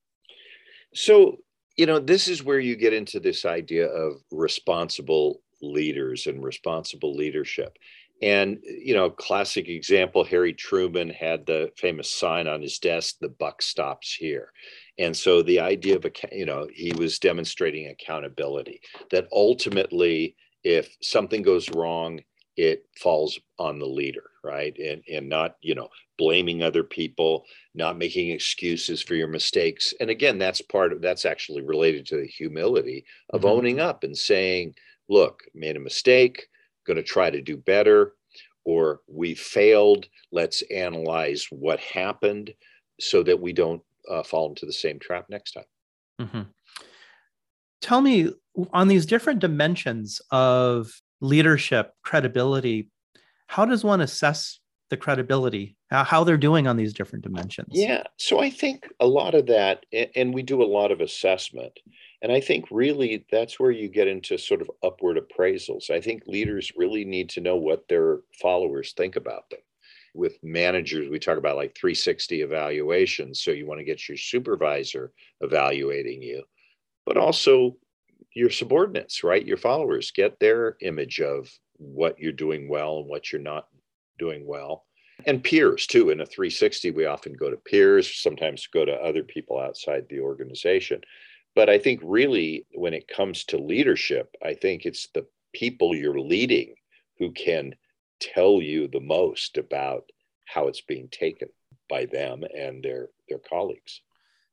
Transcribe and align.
So 0.95 1.39
you 1.77 1.87
know 1.87 1.99
this 1.99 2.29
is 2.29 2.45
where 2.45 2.61
you 2.61 2.77
get 2.77 2.93
into 2.93 3.21
this 3.21 3.45
idea 3.45 3.87
of 3.87 4.23
responsible 4.31 5.43
leaders 5.63 6.27
and 6.27 6.43
responsible 6.45 7.15
leadership. 7.15 7.79
And 8.21 8.59
you 8.63 8.95
know, 8.95 9.11
classic 9.11 9.69
example, 9.69 10.23
Harry 10.25 10.53
Truman 10.53 11.11
had 11.11 11.47
the 11.47 11.73
famous 11.77 12.11
sign 12.13 12.47
on 12.47 12.63
his 12.63 12.79
desk, 12.79 13.17
"The 13.21 13.29
buck 13.29 13.63
stops 13.63 14.15
here." 14.15 14.53
And 14.99 15.17
so 15.17 15.43
the 15.43 15.61
idea 15.61 15.97
of, 15.97 16.07
you 16.31 16.47
know, 16.47 16.69
he 16.73 16.93
was 16.93 17.19
demonstrating 17.19 17.89
accountability 17.89 18.81
that 19.11 19.27
ultimately, 19.33 20.37
if 20.63 20.97
something 21.01 21.43
goes 21.43 21.71
wrong, 21.71 22.23
it 22.57 22.87
falls 22.99 23.41
on 23.59 23.79
the 23.79 23.87
leader, 23.87 24.31
right? 24.45 24.77
And, 24.79 25.03
and 25.13 25.29
not, 25.29 25.57
you 25.61 25.75
know, 25.75 25.89
blaming 26.19 26.63
other 26.63 26.83
people, 26.83 27.45
not 27.75 27.99
making 27.99 28.31
excuses 28.31 29.03
for 29.03 29.15
your 29.15 29.29
mistakes. 29.29 29.95
And 30.01 30.11
again, 30.11 30.39
that's 30.39 30.61
part 30.61 30.93
of 30.93 31.01
that's 31.01 31.25
actually 31.25 31.63
related 31.63 32.07
to 32.07 32.17
the 32.17 32.27
humility 32.27 33.05
of 33.31 33.43
mm-hmm. 33.43 33.51
owning 33.51 33.81
up 33.81 34.05
and 34.05 34.17
saying, 34.17 34.75
look, 35.09 35.43
made 35.55 35.77
a 35.77 35.81
mistake, 35.81 36.47
going 36.87 36.97
to 36.97 37.03
try 37.03 37.31
to 37.31 37.41
do 37.41 37.57
better, 37.57 38.15
or 38.65 39.01
we 39.07 39.35
failed. 39.35 40.07
Let's 40.31 40.63
analyze 40.71 41.47
what 41.51 41.81
happened 41.81 42.55
so 43.01 43.23
that 43.23 43.41
we 43.41 43.53
don't 43.53 43.83
uh, 44.11 44.23
fall 44.23 44.49
into 44.49 44.67
the 44.67 44.73
same 44.73 44.99
trap 44.99 45.27
next 45.29 45.53
time. 45.53 45.65
Mm-hmm. 46.21 46.43
Tell 47.81 48.01
me 48.01 48.31
on 48.73 48.89
these 48.89 49.07
different 49.07 49.41
dimensions 49.41 50.21
of 50.31 50.93
leadership, 51.21 51.95
credibility, 52.03 52.91
how 53.53 53.67
does 53.67 53.85
one 53.85 54.01
assess 54.01 54.61
the 54.89 54.97
credibility, 54.97 55.77
how 55.91 56.25
they're 56.25 56.39
doing 56.39 56.67
on 56.67 56.79
these 56.79 56.95
different 56.95 57.23
dimensions? 57.23 57.69
Yeah. 57.73 58.03
So 58.19 58.41
I 58.41 58.49
think 58.49 58.89
a 58.99 59.07
lot 59.07 59.35
of 59.35 59.47
that, 59.47 59.85
and 60.17 60.33
we 60.33 60.43
do 60.43 60.63
a 60.63 60.65
lot 60.65 60.91
of 60.91 61.03
assessment. 61.03 61.79
And 62.23 62.33
I 62.33 62.41
think 62.41 62.65
really 62.71 63.27
that's 63.31 63.61
where 63.61 63.71
you 63.71 63.89
get 63.89 64.09
into 64.09 64.39
sort 64.39 64.63
of 64.63 64.71
upward 64.83 65.19
appraisals. 65.19 65.91
I 65.91 66.01
think 66.01 66.23
leaders 66.27 66.73
really 66.77 67.05
need 67.05 67.29
to 67.31 67.43
know 67.43 67.57
what 67.57 67.89
their 67.89 68.21
followers 68.41 68.95
think 68.97 69.17
about 69.17 69.51
them 69.51 69.61
with 70.15 70.39
managers, 70.43 71.09
we 71.11 71.19
talk 71.19 71.39
about 71.39 71.57
like 71.57 71.77
360 71.77 72.43
evaluations. 72.43 73.43
So 73.43 73.51
you 73.51 73.67
want 73.67 73.81
to 73.81 73.85
get 73.85 74.09
your 74.09 74.19
supervisor 74.19 75.13
evaluating 75.41 76.23
you, 76.23 76.45
but 77.07 77.17
also 77.17 77.77
your 78.35 78.51
subordinates, 78.51 79.25
right? 79.25 79.45
Your 79.45 79.57
followers 79.57 80.11
get 80.11 80.39
their 80.39 80.77
image 80.81 81.21
of 81.21 81.51
what 81.83 82.19
you're 82.19 82.33
doing 82.33 82.69
well 82.69 82.99
and 82.99 83.07
what 83.07 83.33
you're 83.33 83.41
not 83.41 83.69
doing 84.19 84.47
well. 84.47 84.85
And 85.27 85.43
peers 85.43 85.87
too. 85.87 86.11
In 86.11 86.21
a 86.21 86.27
360, 86.27 86.91
we 86.91 87.07
often 87.07 87.35
go 87.35 87.51
to 87.51 87.57
peers, 87.57 88.21
sometimes 88.21 88.67
go 88.67 88.85
to 88.85 88.93
other 88.93 89.23
people 89.23 89.59
outside 89.59 90.07
the 90.09 90.21
organization. 90.21 91.01
But 91.55 91.69
I 91.69 91.79
think 91.79 92.01
really, 92.03 92.67
when 92.75 92.95
it 92.95 93.09
comes 93.09 93.45
to 93.45 93.59
leadership, 93.59 94.35
I 94.43 94.55
think 94.55 94.85
it's 94.85 95.09
the 95.15 95.27
people 95.53 95.95
you're 95.95 96.19
leading 96.19 96.75
who 97.19 97.31
can 97.33 97.75
tell 98.21 98.63
you 98.63 98.89
the 98.89 99.01
most 99.01 99.59
about 99.59 100.11
how 100.47 100.69
it's 100.69 100.81
being 100.81 101.09
taken 101.09 101.49
by 101.89 102.07
them 102.07 102.43
and 102.57 102.83
their 102.83 103.09
their 103.29 103.39
colleagues. 103.39 104.01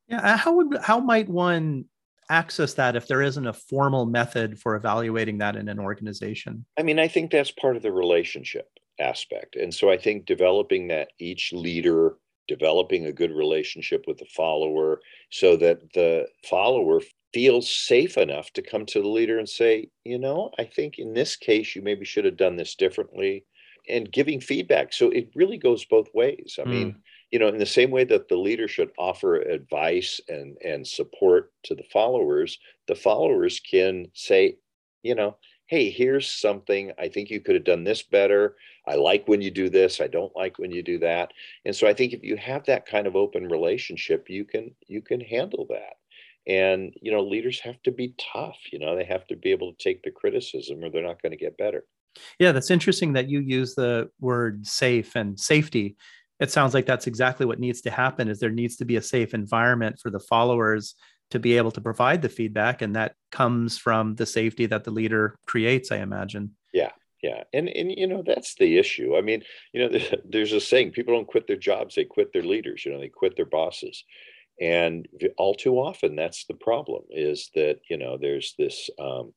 Yeah, 0.08 0.20
uh, 0.20 0.36
how 0.36 0.56
would 0.56 0.78
how 0.82 1.00
might 1.00 1.28
one 1.28 1.86
access 2.30 2.74
that 2.74 2.96
if 2.96 3.06
there 3.06 3.22
isn't 3.22 3.46
a 3.46 3.52
formal 3.52 4.06
method 4.06 4.58
for 4.58 4.76
evaluating 4.76 5.38
that 5.38 5.56
in 5.56 5.68
an 5.68 5.78
organization? 5.78 6.64
I 6.78 6.82
mean, 6.82 6.98
I 6.98 7.08
think 7.08 7.30
that's 7.30 7.50
part 7.50 7.76
of 7.76 7.82
the 7.82 7.92
relationship 7.92 8.68
aspect. 8.98 9.56
And 9.56 9.74
so 9.74 9.90
I 9.90 9.98
think 9.98 10.26
developing 10.26 10.88
that 10.88 11.08
each 11.18 11.52
leader 11.52 12.16
developing 12.48 13.06
a 13.06 13.12
good 13.12 13.30
relationship 13.30 14.04
with 14.08 14.18
the 14.18 14.26
follower 14.26 15.00
so 15.30 15.56
that 15.56 15.92
the 15.94 16.26
follower 16.48 17.00
feels 17.32 17.70
safe 17.70 18.18
enough 18.18 18.52
to 18.52 18.62
come 18.62 18.84
to 18.84 19.00
the 19.00 19.08
leader 19.08 19.38
and 19.38 19.48
say, 19.48 19.88
you 20.04 20.18
know, 20.18 20.50
I 20.58 20.64
think 20.64 20.98
in 20.98 21.14
this 21.14 21.36
case 21.36 21.76
you 21.76 21.82
maybe 21.82 22.04
should 22.04 22.24
have 22.24 22.36
done 22.36 22.56
this 22.56 22.74
differently 22.74 23.44
and 23.88 24.10
giving 24.10 24.40
feedback. 24.40 24.92
So 24.92 25.10
it 25.10 25.30
really 25.34 25.58
goes 25.58 25.84
both 25.84 26.08
ways. 26.12 26.58
I 26.60 26.64
mm. 26.64 26.70
mean, 26.70 26.96
you 27.30 27.38
know, 27.38 27.48
in 27.48 27.58
the 27.58 27.66
same 27.66 27.90
way 27.90 28.04
that 28.04 28.28
the 28.28 28.36
leader 28.36 28.66
should 28.66 28.90
offer 28.98 29.36
advice 29.36 30.20
and 30.28 30.56
and 30.64 30.86
support 30.86 31.52
to 31.64 31.74
the 31.74 31.84
followers, 31.92 32.58
the 32.86 32.94
followers 32.94 33.60
can 33.60 34.06
say, 34.14 34.56
you 35.02 35.14
know, 35.14 35.36
hey, 35.70 35.88
here's 35.88 36.30
something 36.30 36.90
I 36.98 37.08
think 37.08 37.30
you 37.30 37.40
could 37.40 37.54
have 37.54 37.64
done 37.64 37.84
this 37.84 38.02
better. 38.02 38.56
I 38.88 38.96
like 38.96 39.28
when 39.28 39.40
you 39.40 39.52
do 39.52 39.70
this. 39.70 40.00
I 40.00 40.08
don't 40.08 40.34
like 40.34 40.58
when 40.58 40.72
you 40.72 40.82
do 40.82 40.98
that. 40.98 41.32
And 41.64 41.74
so 41.74 41.86
I 41.86 41.94
think 41.94 42.12
if 42.12 42.24
you 42.24 42.36
have 42.36 42.64
that 42.66 42.86
kind 42.86 43.06
of 43.06 43.14
open 43.14 43.48
relationship, 43.48 44.28
you 44.28 44.44
can 44.44 44.74
you 44.88 45.00
can 45.00 45.20
handle 45.20 45.66
that. 45.70 45.94
And 46.52 46.92
you 47.00 47.12
know, 47.12 47.22
leaders 47.22 47.60
have 47.60 47.80
to 47.84 47.92
be 47.92 48.14
tough. 48.32 48.58
You 48.72 48.80
know, 48.80 48.96
they 48.96 49.04
have 49.04 49.26
to 49.28 49.36
be 49.36 49.52
able 49.52 49.72
to 49.72 49.78
take 49.82 50.02
the 50.02 50.10
criticism, 50.10 50.82
or 50.82 50.90
they're 50.90 51.02
not 51.02 51.22
going 51.22 51.32
to 51.32 51.38
get 51.38 51.56
better. 51.56 51.84
Yeah, 52.40 52.50
that's 52.50 52.70
interesting 52.70 53.12
that 53.12 53.30
you 53.30 53.40
use 53.40 53.74
the 53.74 54.10
word 54.20 54.66
safe 54.66 55.14
and 55.14 55.38
safety. 55.38 55.96
It 56.40 56.50
sounds 56.50 56.74
like 56.74 56.86
that's 56.86 57.06
exactly 57.06 57.46
what 57.46 57.60
needs 57.60 57.82
to 57.82 57.90
happen 57.90 58.28
is 58.28 58.40
there 58.40 58.50
needs 58.50 58.76
to 58.76 58.84
be 58.84 58.96
a 58.96 59.02
safe 59.02 59.34
environment 59.34 59.98
for 60.00 60.10
the 60.10 60.20
followers 60.20 60.94
to 61.30 61.38
be 61.38 61.56
able 61.56 61.70
to 61.72 61.80
provide 61.80 62.22
the 62.22 62.28
feedback 62.28 62.82
and 62.82 62.96
that 62.96 63.14
comes 63.30 63.78
from 63.78 64.14
the 64.16 64.26
safety 64.26 64.66
that 64.66 64.84
the 64.84 64.90
leader 64.90 65.36
creates, 65.46 65.92
I 65.92 65.98
imagine. 65.98 66.56
Yeah. 66.72 66.90
Yeah. 67.22 67.44
And 67.52 67.68
and 67.68 67.92
you 67.92 68.06
know, 68.06 68.22
that's 68.24 68.54
the 68.54 68.78
issue. 68.78 69.16
I 69.16 69.20
mean, 69.20 69.42
you 69.72 69.88
know, 69.88 69.98
there's 70.28 70.52
a 70.52 70.60
saying 70.60 70.92
people 70.92 71.14
don't 71.14 71.26
quit 71.26 71.46
their 71.46 71.56
jobs, 71.56 71.94
they 71.94 72.04
quit 72.04 72.32
their 72.32 72.42
leaders, 72.42 72.84
you 72.84 72.92
know, 72.92 72.98
they 72.98 73.08
quit 73.08 73.36
their 73.36 73.46
bosses. 73.46 74.04
And 74.60 75.08
all 75.38 75.54
too 75.54 75.76
often 75.76 76.16
that's 76.16 76.44
the 76.44 76.54
problem 76.54 77.02
is 77.10 77.50
that, 77.54 77.80
you 77.88 77.96
know, 77.96 78.18
there's 78.18 78.54
this 78.58 78.90
um, 78.98 79.32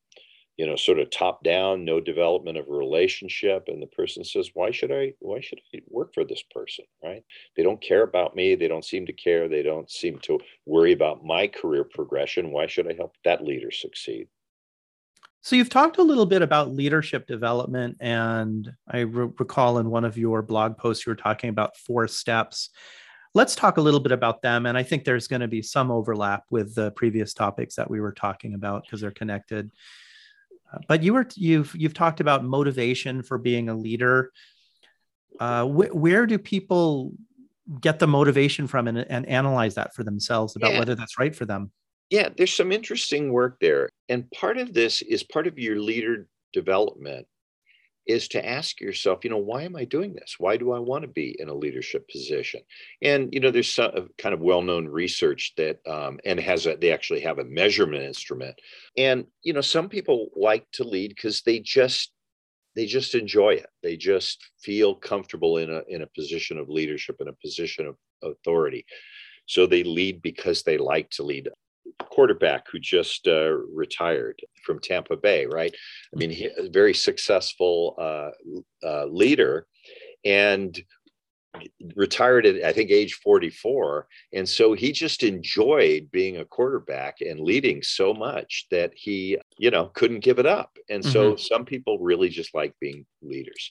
you 0.58 0.68
know 0.68 0.76
sort 0.76 1.00
of 1.00 1.10
top 1.10 1.44
down 1.44 1.84
no 1.84 2.00
development 2.00 2.58
of 2.58 2.68
a 2.68 2.72
relationship 2.72 3.66
and 3.68 3.82
the 3.82 3.88
person 3.88 4.24
says 4.24 4.52
why 4.54 4.72
should 4.72 4.92
i 4.92 5.14
why 5.20 5.40
should 5.40 5.60
i 5.74 5.80
work 5.90 6.14
for 6.14 6.24
this 6.24 6.44
person 6.52 6.86
right 7.04 7.24
they 7.56 7.64
don't 7.64 7.82
care 7.82 8.04
about 8.04 8.36
me 8.36 8.56
they 8.56 8.68
don't 8.68 8.86
seem 8.86 9.06
to 9.06 9.14
care 9.14 9.48
they 9.48 9.64
don't 9.64 9.90
seem 9.90 10.20
to 10.20 10.40
worry 10.66 10.92
about 10.92 11.26
my 11.26 11.48
career 11.48 11.84
progression 11.84 12.52
why 12.52 12.68
should 12.68 12.88
i 12.88 12.94
help 12.94 13.16
that 13.24 13.44
leader 13.44 13.72
succeed 13.72 14.28
so 15.42 15.58
you've 15.58 15.70
talked 15.70 15.98
a 15.98 16.04
little 16.04 16.26
bit 16.26 16.42
about 16.42 16.72
leadership 16.72 17.26
development 17.26 17.98
and 18.00 18.72
i 18.88 19.00
re- 19.00 19.32
recall 19.40 19.80
in 19.80 19.90
one 19.90 20.06
of 20.06 20.18
your 20.18 20.42
blog 20.42 20.78
posts 20.78 21.06
you 21.06 21.12
were 21.12 21.16
talking 21.16 21.50
about 21.50 21.76
four 21.78 22.08
steps 22.08 22.70
let's 23.36 23.56
talk 23.56 23.78
a 23.78 23.82
little 23.82 24.00
bit 24.00 24.12
about 24.12 24.42
them. 24.42 24.66
And 24.66 24.78
I 24.78 24.84
think 24.84 25.04
there's 25.04 25.28
going 25.28 25.42
to 25.42 25.48
be 25.48 25.62
some 25.62 25.90
overlap 25.90 26.44
with 26.50 26.76
the 26.76 26.92
previous 26.92 27.34
topics 27.34 27.76
that 27.76 27.90
we 27.90 28.00
were 28.00 28.12
talking 28.12 28.54
about 28.54 28.84
because 28.84 29.02
they're 29.02 29.10
connected. 29.10 29.72
But 30.88 31.04
you 31.04 31.14
were 31.14 31.28
you've 31.36 31.74
you've 31.76 31.94
talked 31.94 32.20
about 32.20 32.44
motivation 32.44 33.24
for 33.24 33.38
being 33.38 33.70
a 33.70 33.76
leader. 33.76 34.32
Uh, 35.40 35.66
wh- 35.66 35.96
where 35.96 36.26
do 36.26 36.38
people 36.38 37.14
get 37.80 38.00
the 38.00 38.08
motivation 38.08 38.68
from 38.68 38.88
and, 38.88 39.00
and 39.00 39.26
analyze 39.28 39.76
that 39.76 39.94
for 39.96 40.04
themselves 40.04 40.56
about 40.56 40.74
yeah. 40.74 40.80
whether 40.80 40.96
that's 40.96 41.18
right 41.18 41.36
for 41.36 41.46
them? 41.46 41.72
Yeah, 42.10 42.30
there's 42.36 42.54
some 42.54 42.72
interesting 42.72 43.32
work 43.32 43.58
there. 43.60 43.90
And 44.10 44.30
part 44.32 44.58
of 44.58 44.74
this 44.74 45.02
is 45.02 45.24
part 45.24 45.48
of 45.48 45.58
your 45.58 45.80
leader 45.80 46.28
development 46.52 47.26
is 48.06 48.28
to 48.30 48.46
ask 48.46 48.82
yourself, 48.82 49.24
you 49.24 49.30
know, 49.30 49.38
why 49.38 49.64
am 49.64 49.76
I 49.76 49.86
doing 49.86 50.14
this? 50.14 50.36
Why 50.38 50.58
do 50.58 50.74
I 50.74 50.80
want 50.80 51.04
to 51.04 51.08
be 51.08 51.36
in 51.40 51.50
a 51.50 51.54
leadership 51.54 52.08
position? 52.10 52.62
And 53.02 53.34
you 53.34 53.40
know, 53.40 53.52
there's 53.52 53.74
some 53.74 54.10
kind 54.18 54.34
of 54.34 54.42
well-known 54.42 54.88
research 54.88 55.54
that, 55.58 55.80
um, 55.88 56.20
and 56.26 56.40
has 56.40 56.66
a, 56.66 56.76
they 56.76 56.92
actually 56.92 57.22
have 57.22 57.40
a 57.40 57.46
measurement 57.46 58.04
instrument. 58.04 58.56
And 58.98 59.26
you 59.42 59.54
know, 59.54 59.62
some 59.62 59.90
people 59.90 60.30
like 60.36 60.66
to 60.74 60.84
lead 60.84 61.10
because 61.10 61.42
they 61.42 61.60
just 61.60 62.12
they 62.76 62.86
just 62.86 63.14
enjoy 63.16 63.52
it. 63.52 63.68
They 63.84 63.98
just 63.98 64.44
feel 64.60 64.96
comfortable 64.96 65.58
in 65.58 65.70
a 65.72 65.82
in 65.88 66.02
a 66.02 66.08
position 66.08 66.58
of 66.58 66.70
leadership, 66.70 67.18
in 67.20 67.28
a 67.28 67.34
position 67.34 67.88
of 67.88 67.96
authority. 68.22 68.86
So 69.46 69.66
they 69.66 69.84
lead 69.84 70.22
because 70.22 70.64
they 70.64 70.78
like 70.78 71.10
to 71.12 71.24
lead 71.24 71.50
quarterback 72.00 72.66
who 72.72 72.80
just 72.80 73.28
uh, 73.28 73.52
retired 73.74 74.40
from 74.66 74.80
Tampa 74.80 75.18
Bay, 75.18 75.46
right? 75.46 75.74
I 76.14 76.18
mean, 76.18 76.30
he, 76.30 76.46
a 76.46 76.70
very 76.70 76.94
successful 76.94 77.96
uh, 77.98 78.32
uh, 78.86 79.06
leader 79.06 79.68
and 80.26 80.82
retired 81.96 82.46
at 82.46 82.64
I 82.64 82.74
think 82.74 82.90
age 82.90 83.14
44 83.24 84.08
and 84.34 84.48
so 84.48 84.74
he 84.74 84.92
just 84.92 85.22
enjoyed 85.22 86.10
being 86.12 86.38
a 86.38 86.46
quarterback 86.46 87.18
and 87.22 87.40
leading 87.40 87.84
so 87.84 88.14
much 88.14 88.66
that 88.72 88.92
he 88.96 89.38
you 89.58 89.70
know 89.70 89.92
couldn't 89.94 90.22
give 90.24 90.40
it 90.40 90.48
up 90.48 90.76
and 90.90 91.06
so 91.06 91.34
mm-hmm. 91.34 91.38
some 91.38 91.64
people 91.64 92.00
really 92.00 92.30
just 92.30 92.56
like 92.56 92.74
being 92.82 93.06
leaders 93.22 93.70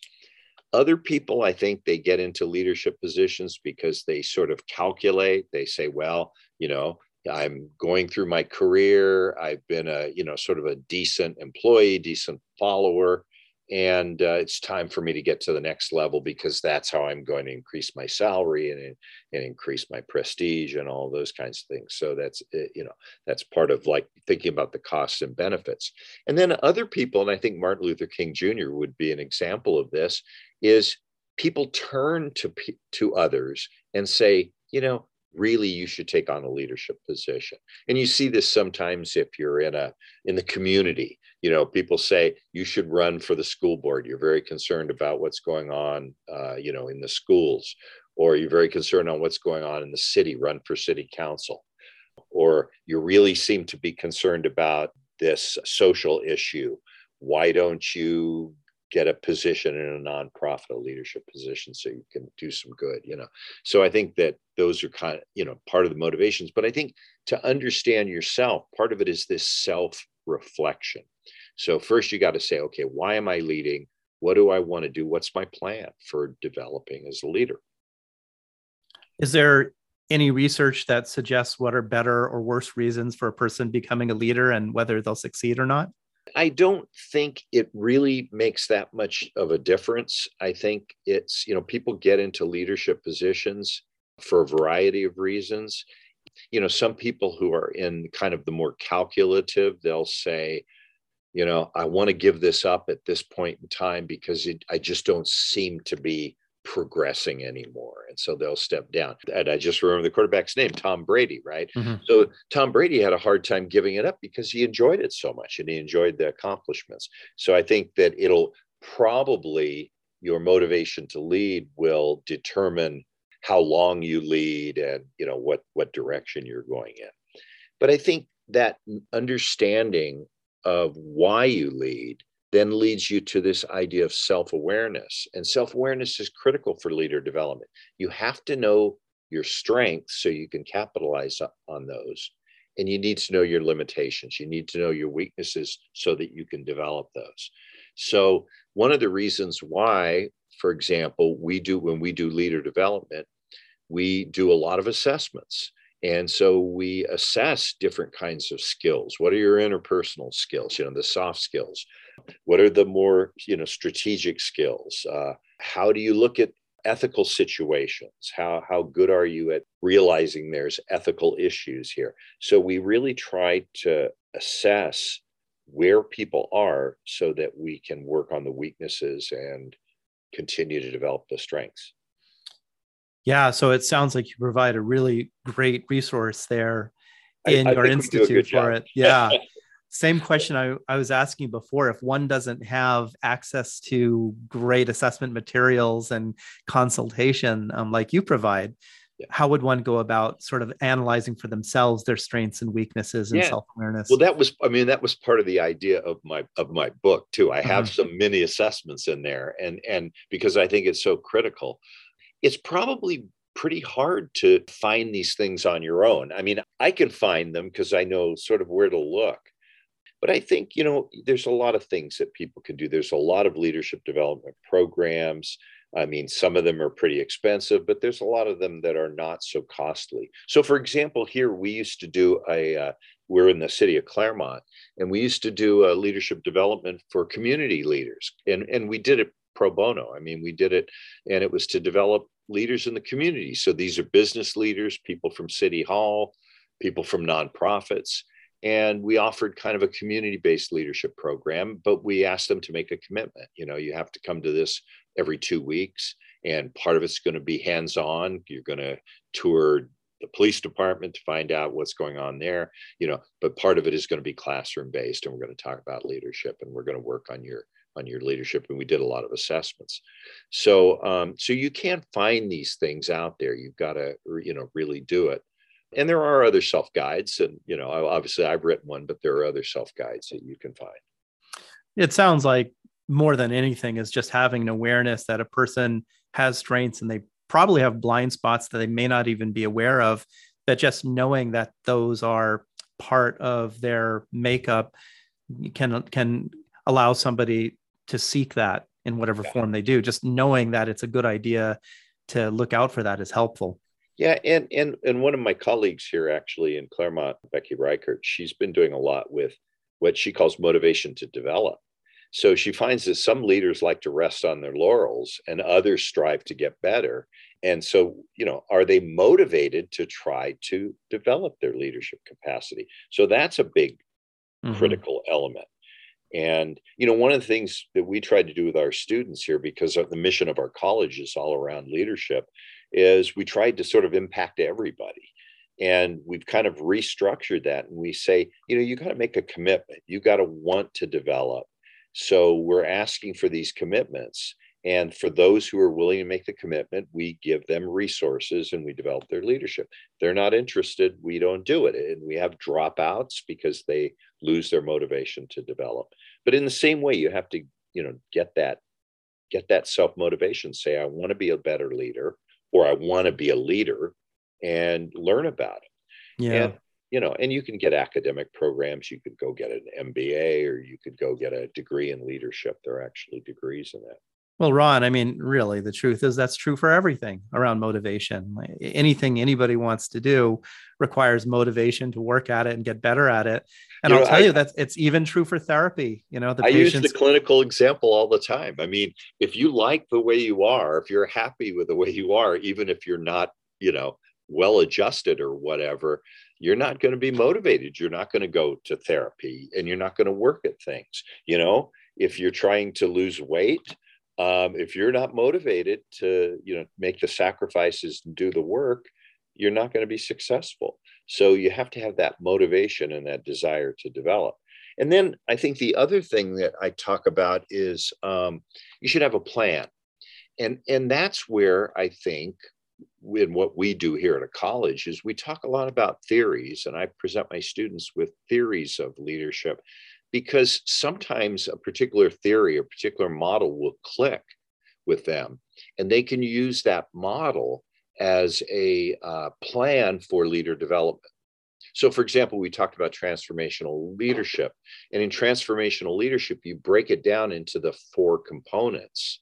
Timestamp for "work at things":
400.32-401.24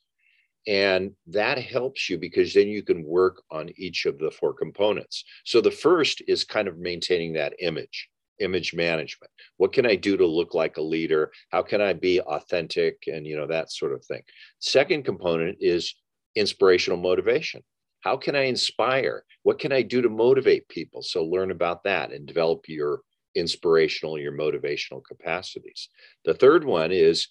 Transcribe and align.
and 0.67 1.13
that 1.29 1.59
helps 1.59 2.11
you 2.11 2.19
because 2.19 2.53
then 2.53 2.69
you 2.69 2.83
can 2.83 3.05
work 3.05 3.43
on 3.51 3.71
each 3.77 4.05
of 4.05 4.19
the 4.19 4.31
four 4.31 4.53
components. 4.53 5.25
So 5.45 5.61
the 5.61 5.71
first 5.71 6.23
is 6.29 6.45
kind 6.45 6.69
of 6.69 6.79
maintaining 6.79 7.33
that 7.35 7.55
image 7.61 8.09
image 8.41 8.75
management. 8.75 9.31
What 9.57 9.73
can 9.73 9.87
i 9.87 9.95
do 9.95 10.17
to 10.17 10.27
look 10.27 10.55
like 10.55 10.77
a 10.77 10.83
leader? 10.83 11.31
How 11.51 11.63
can 11.63 11.81
i 11.81 11.93
be 11.93 12.21
authentic 12.21 13.05
and 13.07 13.27
you 13.27 13.37
know 13.37 13.47
that 13.47 13.71
sort 13.71 13.93
of 13.93 14.05
thing. 14.05 14.23
Second 14.59 15.05
component 15.05 15.59
is 15.61 15.95
inspirational 16.35 16.99
motivation. 16.99 17.63
How 18.01 18.17
can 18.17 18.35
i 18.35 18.43
inspire? 18.43 19.25
What 19.43 19.59
can 19.59 19.73
i 19.73 19.83
do 19.83 20.03
to 20.03 20.09
motivate 20.09 20.69
people? 20.69 21.03
So 21.03 21.25
learn 21.25 21.51
about 21.51 21.85
that 21.85 22.13
and 22.13 22.27
develop 22.27 22.65
your 22.69 23.03
inspirational 23.35 24.19
your 24.19 24.33
motivational 24.33 25.03
capacities. 25.07 25.89
The 26.25 26.35
third 26.35 26.65
one 26.65 26.91
is 26.91 27.29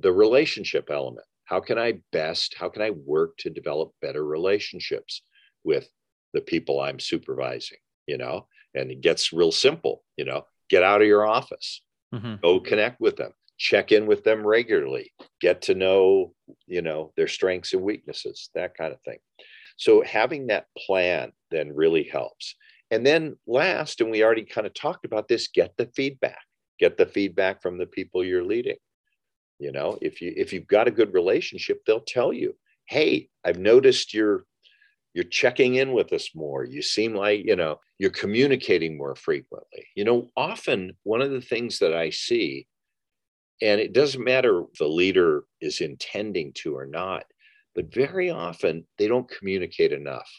the 0.00 0.12
relationship 0.12 0.88
element. 0.90 1.26
How 1.44 1.60
can 1.60 1.78
i 1.78 2.00
best 2.12 2.54
how 2.58 2.68
can 2.68 2.82
i 2.82 2.90
work 2.90 3.36
to 3.38 3.50
develop 3.50 3.92
better 4.00 4.24
relationships 4.24 5.22
with 5.62 5.88
the 6.32 6.40
people 6.40 6.80
i'm 6.80 6.98
supervising 7.00 7.78
you 8.06 8.18
know 8.18 8.46
and 8.74 8.90
it 8.90 9.00
gets 9.00 9.32
real 9.32 9.52
simple 9.52 10.02
you 10.16 10.24
know 10.24 10.44
get 10.70 10.82
out 10.82 11.02
of 11.02 11.08
your 11.08 11.26
office 11.26 11.82
mm-hmm. 12.14 12.36
go 12.42 12.60
connect 12.60 13.00
with 13.00 13.16
them 13.16 13.32
check 13.56 13.92
in 13.92 14.06
with 14.06 14.24
them 14.24 14.46
regularly 14.46 15.12
get 15.40 15.62
to 15.62 15.74
know 15.74 16.34
you 16.66 16.82
know 16.82 17.12
their 17.16 17.28
strengths 17.28 17.72
and 17.72 17.82
weaknesses 17.82 18.50
that 18.54 18.76
kind 18.76 18.92
of 18.92 19.00
thing. 19.02 19.18
So 19.76 20.02
having 20.02 20.48
that 20.48 20.66
plan 20.78 21.32
then 21.50 21.74
really 21.74 22.04
helps. 22.04 22.54
And 22.90 23.04
then 23.04 23.36
last 23.46 24.00
and 24.00 24.10
we 24.10 24.22
already 24.22 24.44
kind 24.44 24.66
of 24.66 24.74
talked 24.74 25.04
about 25.04 25.26
this 25.28 25.48
get 25.48 25.76
the 25.76 25.86
feedback. 25.96 26.38
Get 26.78 26.96
the 26.96 27.06
feedback 27.06 27.62
from 27.62 27.78
the 27.78 27.86
people 27.86 28.24
you're 28.24 28.44
leading. 28.44 28.76
You 29.58 29.72
know 29.72 29.98
if 30.00 30.20
you 30.20 30.32
if 30.36 30.52
you've 30.52 30.66
got 30.66 30.88
a 30.88 30.92
good 30.92 31.14
relationship 31.14 31.84
they'll 31.86 32.00
tell 32.00 32.32
you 32.32 32.56
hey 32.86 33.28
i've 33.44 33.58
noticed 33.58 34.12
you're 34.12 34.44
you're 35.14 35.24
checking 35.24 35.76
in 35.76 35.92
with 35.92 36.12
us 36.12 36.30
more 36.34 36.64
you 36.64 36.82
seem 36.82 37.14
like 37.14 37.44
you 37.44 37.56
know 37.56 37.78
you're 37.98 38.10
communicating 38.10 38.96
more 38.96 39.14
frequently 39.14 39.86
you 39.94 40.04
know 40.04 40.28
often 40.36 40.96
one 41.04 41.22
of 41.22 41.30
the 41.30 41.40
things 41.40 41.78
that 41.78 41.94
i 41.94 42.10
see 42.10 42.66
and 43.62 43.80
it 43.80 43.92
doesn't 43.92 44.24
matter 44.24 44.62
if 44.62 44.78
the 44.78 44.86
leader 44.86 45.44
is 45.60 45.80
intending 45.80 46.52
to 46.52 46.76
or 46.76 46.86
not 46.86 47.24
but 47.74 47.92
very 47.92 48.30
often 48.30 48.86
they 48.98 49.08
don't 49.08 49.30
communicate 49.30 49.92
enough. 49.92 50.30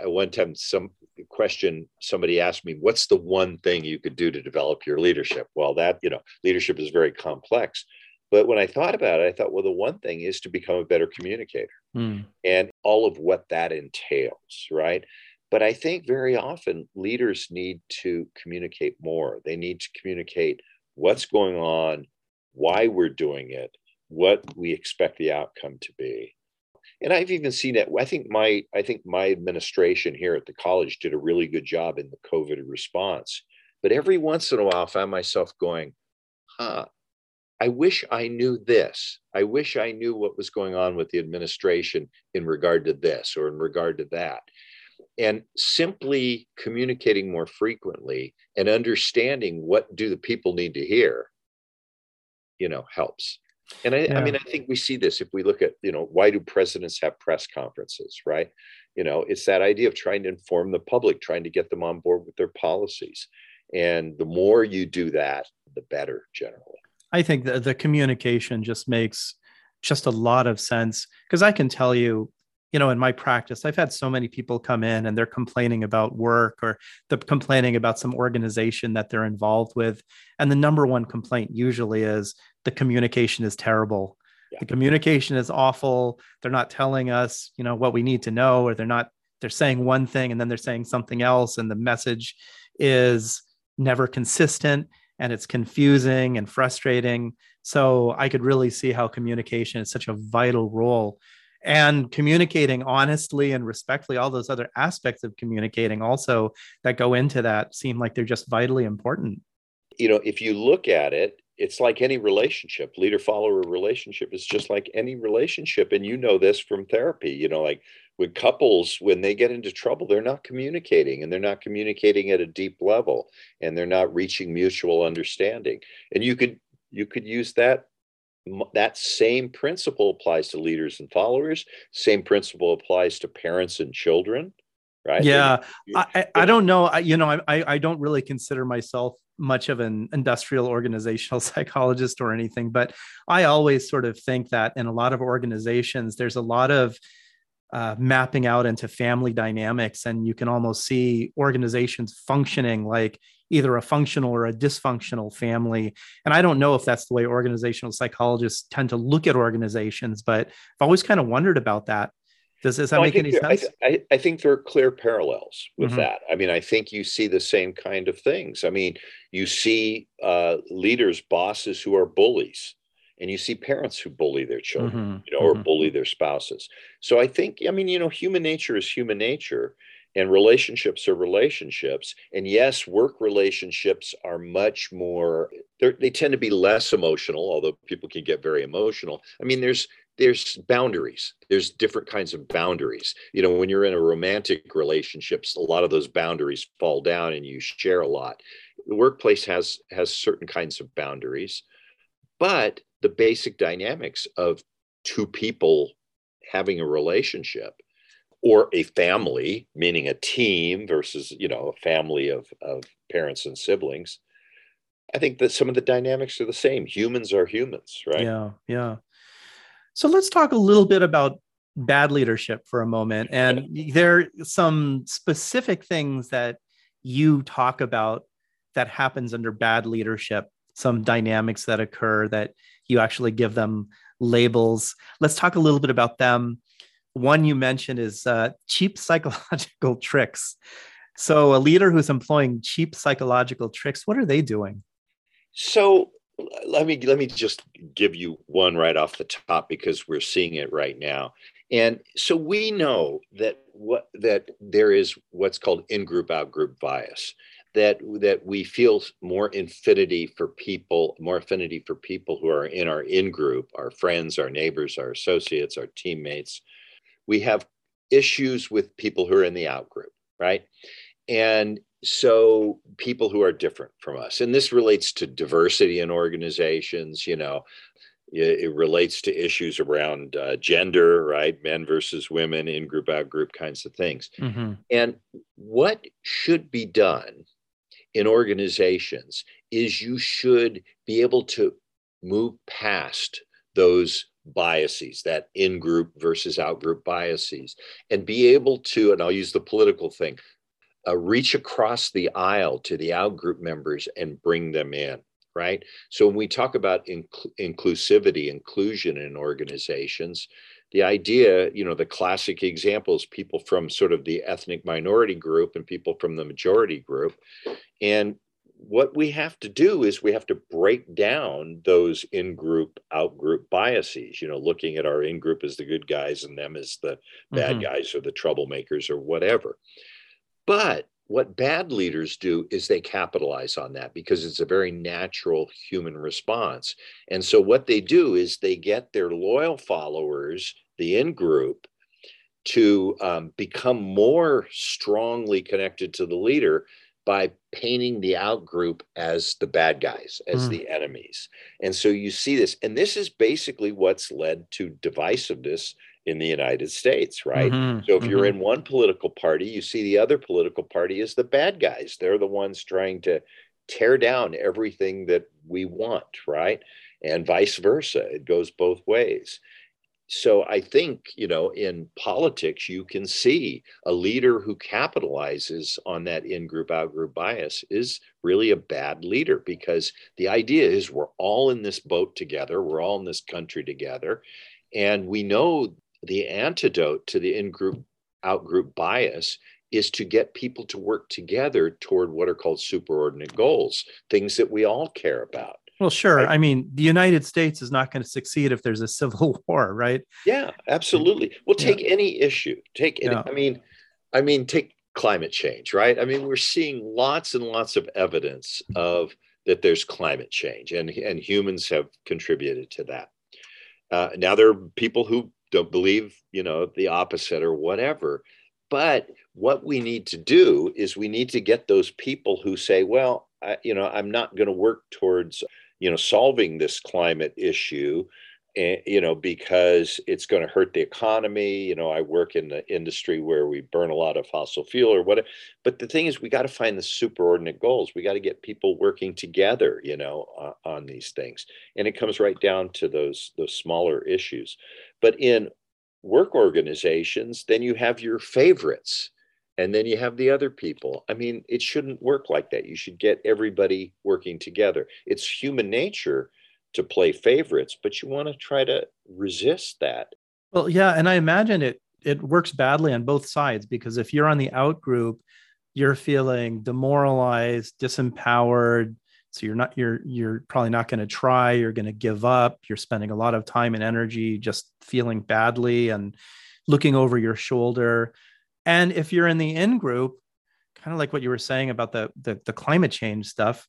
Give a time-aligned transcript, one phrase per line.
[0.00, 0.90] I, one time, some
[1.28, 5.48] question somebody asked me, "What's the one thing you could do to develop your leadership?"
[5.54, 7.84] Well, that you know, leadership is very complex.
[8.30, 10.76] But when I thought about it, I thought, well, the one thing is to become
[10.76, 12.24] a better communicator mm.
[12.44, 15.04] and all of what that entails, right?
[15.50, 19.40] But I think very often leaders need to communicate more.
[19.44, 20.60] They need to communicate
[20.94, 22.06] what's going on,
[22.52, 23.76] why we're doing it,
[24.08, 26.36] what we expect the outcome to be.
[27.02, 27.88] And I've even seen it.
[27.98, 31.64] I think my I think my administration here at the college did a really good
[31.64, 33.42] job in the COVID response.
[33.82, 35.94] But every once in a while, I found myself going,
[36.58, 36.84] huh,
[37.60, 39.18] I wish I knew this.
[39.34, 43.36] I wish I knew what was going on with the administration in regard to this
[43.36, 44.40] or in regard to that.
[45.18, 51.26] And simply communicating more frequently and understanding what do the people need to hear,
[52.58, 53.38] you know, helps.
[53.84, 54.18] And I, yeah.
[54.18, 56.40] I mean, I think we see this if we look at, you know, why do
[56.40, 58.50] presidents have press conferences, right?
[58.96, 61.82] You know, it's that idea of trying to inform the public, trying to get them
[61.82, 63.28] on board with their policies.
[63.74, 66.80] And the more you do that, the better generally.
[67.12, 69.34] I think the, the communication just makes
[69.82, 72.30] just a lot of sense because I can tell you,
[72.72, 75.82] you know, in my practice, I've had so many people come in and they're complaining
[75.82, 80.02] about work or they're complaining about some organization that they're involved with.
[80.38, 82.34] And the number one complaint usually is
[82.64, 84.16] the communication is terrible.
[84.52, 84.60] Yeah.
[84.60, 86.20] The communication is awful.
[86.42, 89.08] They're not telling us, you know, what we need to know, or they're not,
[89.40, 91.58] they're saying one thing and then they're saying something else.
[91.58, 92.36] And the message
[92.78, 93.42] is
[93.78, 94.88] never consistent
[95.20, 97.34] and it's confusing and frustrating.
[97.62, 101.20] So I could really see how communication is such a vital role.
[101.62, 106.54] And communicating honestly and respectfully, all those other aspects of communicating also
[106.84, 109.42] that go into that seem like they're just vitally important.
[109.98, 114.46] You know, if you look at it, it's like any relationship leader follower relationship is
[114.46, 117.82] just like any relationship and you know this from therapy you know like
[118.20, 122.38] with couples when they get into trouble they're not communicating and they're not communicating at
[122.38, 123.30] a deep level
[123.62, 125.80] and they're not reaching mutual understanding.
[126.14, 126.60] And you could
[126.90, 127.86] you could use that
[128.74, 134.52] that same principle applies to leaders and followers same principle applies to parents and children
[135.06, 135.24] right?
[135.24, 135.58] Yeah
[135.96, 139.80] I, I don't know I, you know I, I don't really consider myself much of
[139.80, 142.92] an industrial organizational psychologist or anything, but
[143.26, 146.98] I always sort of think that in a lot of organizations, there's a lot of
[147.72, 153.18] uh, mapping out into family dynamics, and you can almost see organizations functioning like
[153.50, 155.94] either a functional or a dysfunctional family.
[156.24, 160.22] And I don't know if that's the way organizational psychologists tend to look at organizations,
[160.22, 162.10] but I've always kind of wondered about that.
[162.62, 163.64] Does, does that well, make any sense?
[163.82, 166.00] I, I, think there are clear parallels with mm-hmm.
[166.00, 166.20] that.
[166.30, 168.64] I mean, I think you see the same kind of things.
[168.64, 168.96] I mean,
[169.32, 172.74] you see uh, leaders, bosses who are bullies,
[173.20, 175.16] and you see parents who bully their children, mm-hmm.
[175.26, 175.60] you know, mm-hmm.
[175.60, 176.68] or bully their spouses.
[177.00, 179.76] So I think, I mean, you know, human nature is human nature,
[180.16, 182.14] and relationships are relationships.
[182.32, 185.50] And yes, work relationships are much more.
[185.80, 189.22] They tend to be less emotional, although people can get very emotional.
[189.40, 189.86] I mean, there's
[190.18, 195.56] there's boundaries there's different kinds of boundaries you know when you're in a romantic relationships
[195.56, 198.38] a lot of those boundaries fall down and you share a lot
[198.86, 201.62] the workplace has has certain kinds of boundaries
[202.38, 204.62] but the basic dynamics of
[205.04, 205.90] two people
[206.52, 207.74] having a relationship
[208.42, 212.82] or a family meaning a team versus you know a family of of
[213.12, 214.18] parents and siblings
[215.14, 216.86] i think that some of the dynamics are the same.
[216.86, 218.22] Humans are humans right?
[218.22, 218.96] Yeah yeah.
[219.94, 221.40] So let's talk a little bit about
[221.76, 223.30] bad leadership for a moment.
[223.32, 226.56] And there are some specific things that
[227.02, 228.22] you talk about
[228.74, 232.54] that happens under bad leadership, some dynamics that occur that
[232.88, 234.94] you actually give them labels.
[235.20, 236.58] Let's talk a little bit about them.
[237.14, 240.56] One you mentioned is uh, cheap psychological tricks.
[241.16, 244.82] So, a leader who's employing cheap psychological tricks, what are they doing?
[245.52, 246.10] So,
[246.66, 247.62] let me let me just
[247.94, 251.34] give you one right off the top because we're seeing it right now
[251.70, 257.34] and so we know that what that there is what's called in-group out-group bias
[257.74, 262.88] that that we feel more affinity for people more affinity for people who are in
[262.88, 266.62] our in-group our friends our neighbors our associates our teammates.
[267.26, 267.66] We have
[268.10, 270.64] issues with people who are in the out-group right?
[271.28, 277.26] And so people who are different from us and this relates to diversity in organizations
[277.26, 277.62] you know
[278.32, 281.56] it, it relates to issues around uh, gender right?
[281.62, 284.30] Men versus women in group out group kinds of things.
[284.40, 284.72] Mm-hmm.
[284.90, 285.14] and
[285.54, 287.44] what should be done
[288.14, 291.72] in organizations is you should be able to
[292.22, 293.40] move past
[293.74, 297.76] those biases, that in group versus out group biases,
[298.10, 300.38] and be able to, and I'll use the political thing,
[301.06, 305.18] uh, reach across the aisle to the out group members and bring them in,
[305.54, 305.82] right?
[306.10, 310.48] So when we talk about inc- inclusivity, inclusion in organizations,
[310.92, 315.76] the idea, you know, the classic examples, people from sort of the ethnic minority group
[315.76, 317.34] and people from the majority group.
[318.00, 318.36] And
[318.88, 323.36] what we have to do is we have to break down those in group out
[323.36, 326.76] group biases you know looking at our in group as the good guys and them
[326.76, 327.18] as the
[327.50, 327.82] bad mm-hmm.
[327.82, 329.76] guys or the troublemakers or whatever
[330.66, 335.70] but what bad leaders do is they capitalize on that because it's a very natural
[335.88, 336.96] human response
[337.30, 341.86] and so what they do is they get their loyal followers the in group
[342.64, 346.84] to um, become more strongly connected to the leader
[347.24, 350.70] by painting the out group as the bad guys, as mm.
[350.70, 351.48] the enemies.
[351.80, 355.94] And so you see this, and this is basically what's led to divisiveness
[356.26, 357.72] in the United States, right?
[357.72, 358.04] Mm-hmm.
[358.06, 358.30] So if mm-hmm.
[358.30, 362.16] you're in one political party, you see the other political party as the bad guys.
[362.20, 363.40] They're the ones trying to
[363.88, 366.82] tear down everything that we want, right?
[367.24, 368.20] And vice versa.
[368.20, 369.60] It goes both ways
[370.32, 376.22] so I think, you know, in politics, you can see a leader who capitalizes on
[376.24, 381.10] that in group, out group bias is really a bad leader because the idea is
[381.10, 384.40] we're all in this boat together, we're all in this country together.
[384.94, 388.04] And we know the antidote to the in group,
[388.42, 389.58] out group bias
[389.90, 394.70] is to get people to work together toward what are called superordinate goals, things that
[394.70, 395.76] we all care about.
[395.98, 396.36] Well, sure.
[396.36, 396.48] Right?
[396.48, 399.92] I mean, the United States is not going to succeed if there's a civil war,
[399.92, 400.22] right?
[400.46, 401.56] Yeah, absolutely.
[401.66, 402.08] Well, take yeah.
[402.10, 402.76] any issue.
[402.94, 403.42] Take any, yeah.
[403.46, 403.80] I mean,
[404.32, 406.18] I mean, take climate change, right?
[406.18, 409.34] I mean, we're seeing lots and lots of evidence of
[409.66, 413.28] that there's climate change, and and humans have contributed to that.
[414.10, 418.42] Uh, now there are people who don't believe, you know, the opposite or whatever.
[418.90, 423.04] But what we need to do is we need to get those people who say,
[423.04, 425.62] well, I, you know, I'm not going to work towards
[426.00, 428.24] you know solving this climate issue
[428.76, 432.54] and, eh, you know because it's going to hurt the economy you know i work
[432.56, 435.46] in the industry where we burn a lot of fossil fuel or whatever
[435.84, 438.62] but the thing is we got to find the superordinate goals we got to get
[438.62, 441.66] people working together you know uh, on these things
[441.96, 444.76] and it comes right down to those those smaller issues
[445.20, 445.68] but in
[446.22, 449.30] work organizations then you have your favorites
[449.78, 451.24] and then you have the other people.
[451.30, 452.84] I mean, it shouldn't work like that.
[452.84, 455.06] You should get everybody working together.
[455.24, 456.50] It's human nature
[456.94, 460.28] to play favorites, but you want to try to resist that.
[460.72, 464.46] Well, yeah, and I imagine it it works badly on both sides because if you're
[464.46, 465.40] on the out group,
[465.94, 469.16] you're feeling demoralized, disempowered,
[469.50, 472.78] so you're not you're you're probably not going to try, you're going to give up,
[472.88, 476.36] you're spending a lot of time and energy just feeling badly and
[476.86, 478.32] looking over your shoulder
[478.86, 480.38] and if you're in the in group,
[480.96, 483.86] kind of like what you were saying about the, the, the climate change stuff,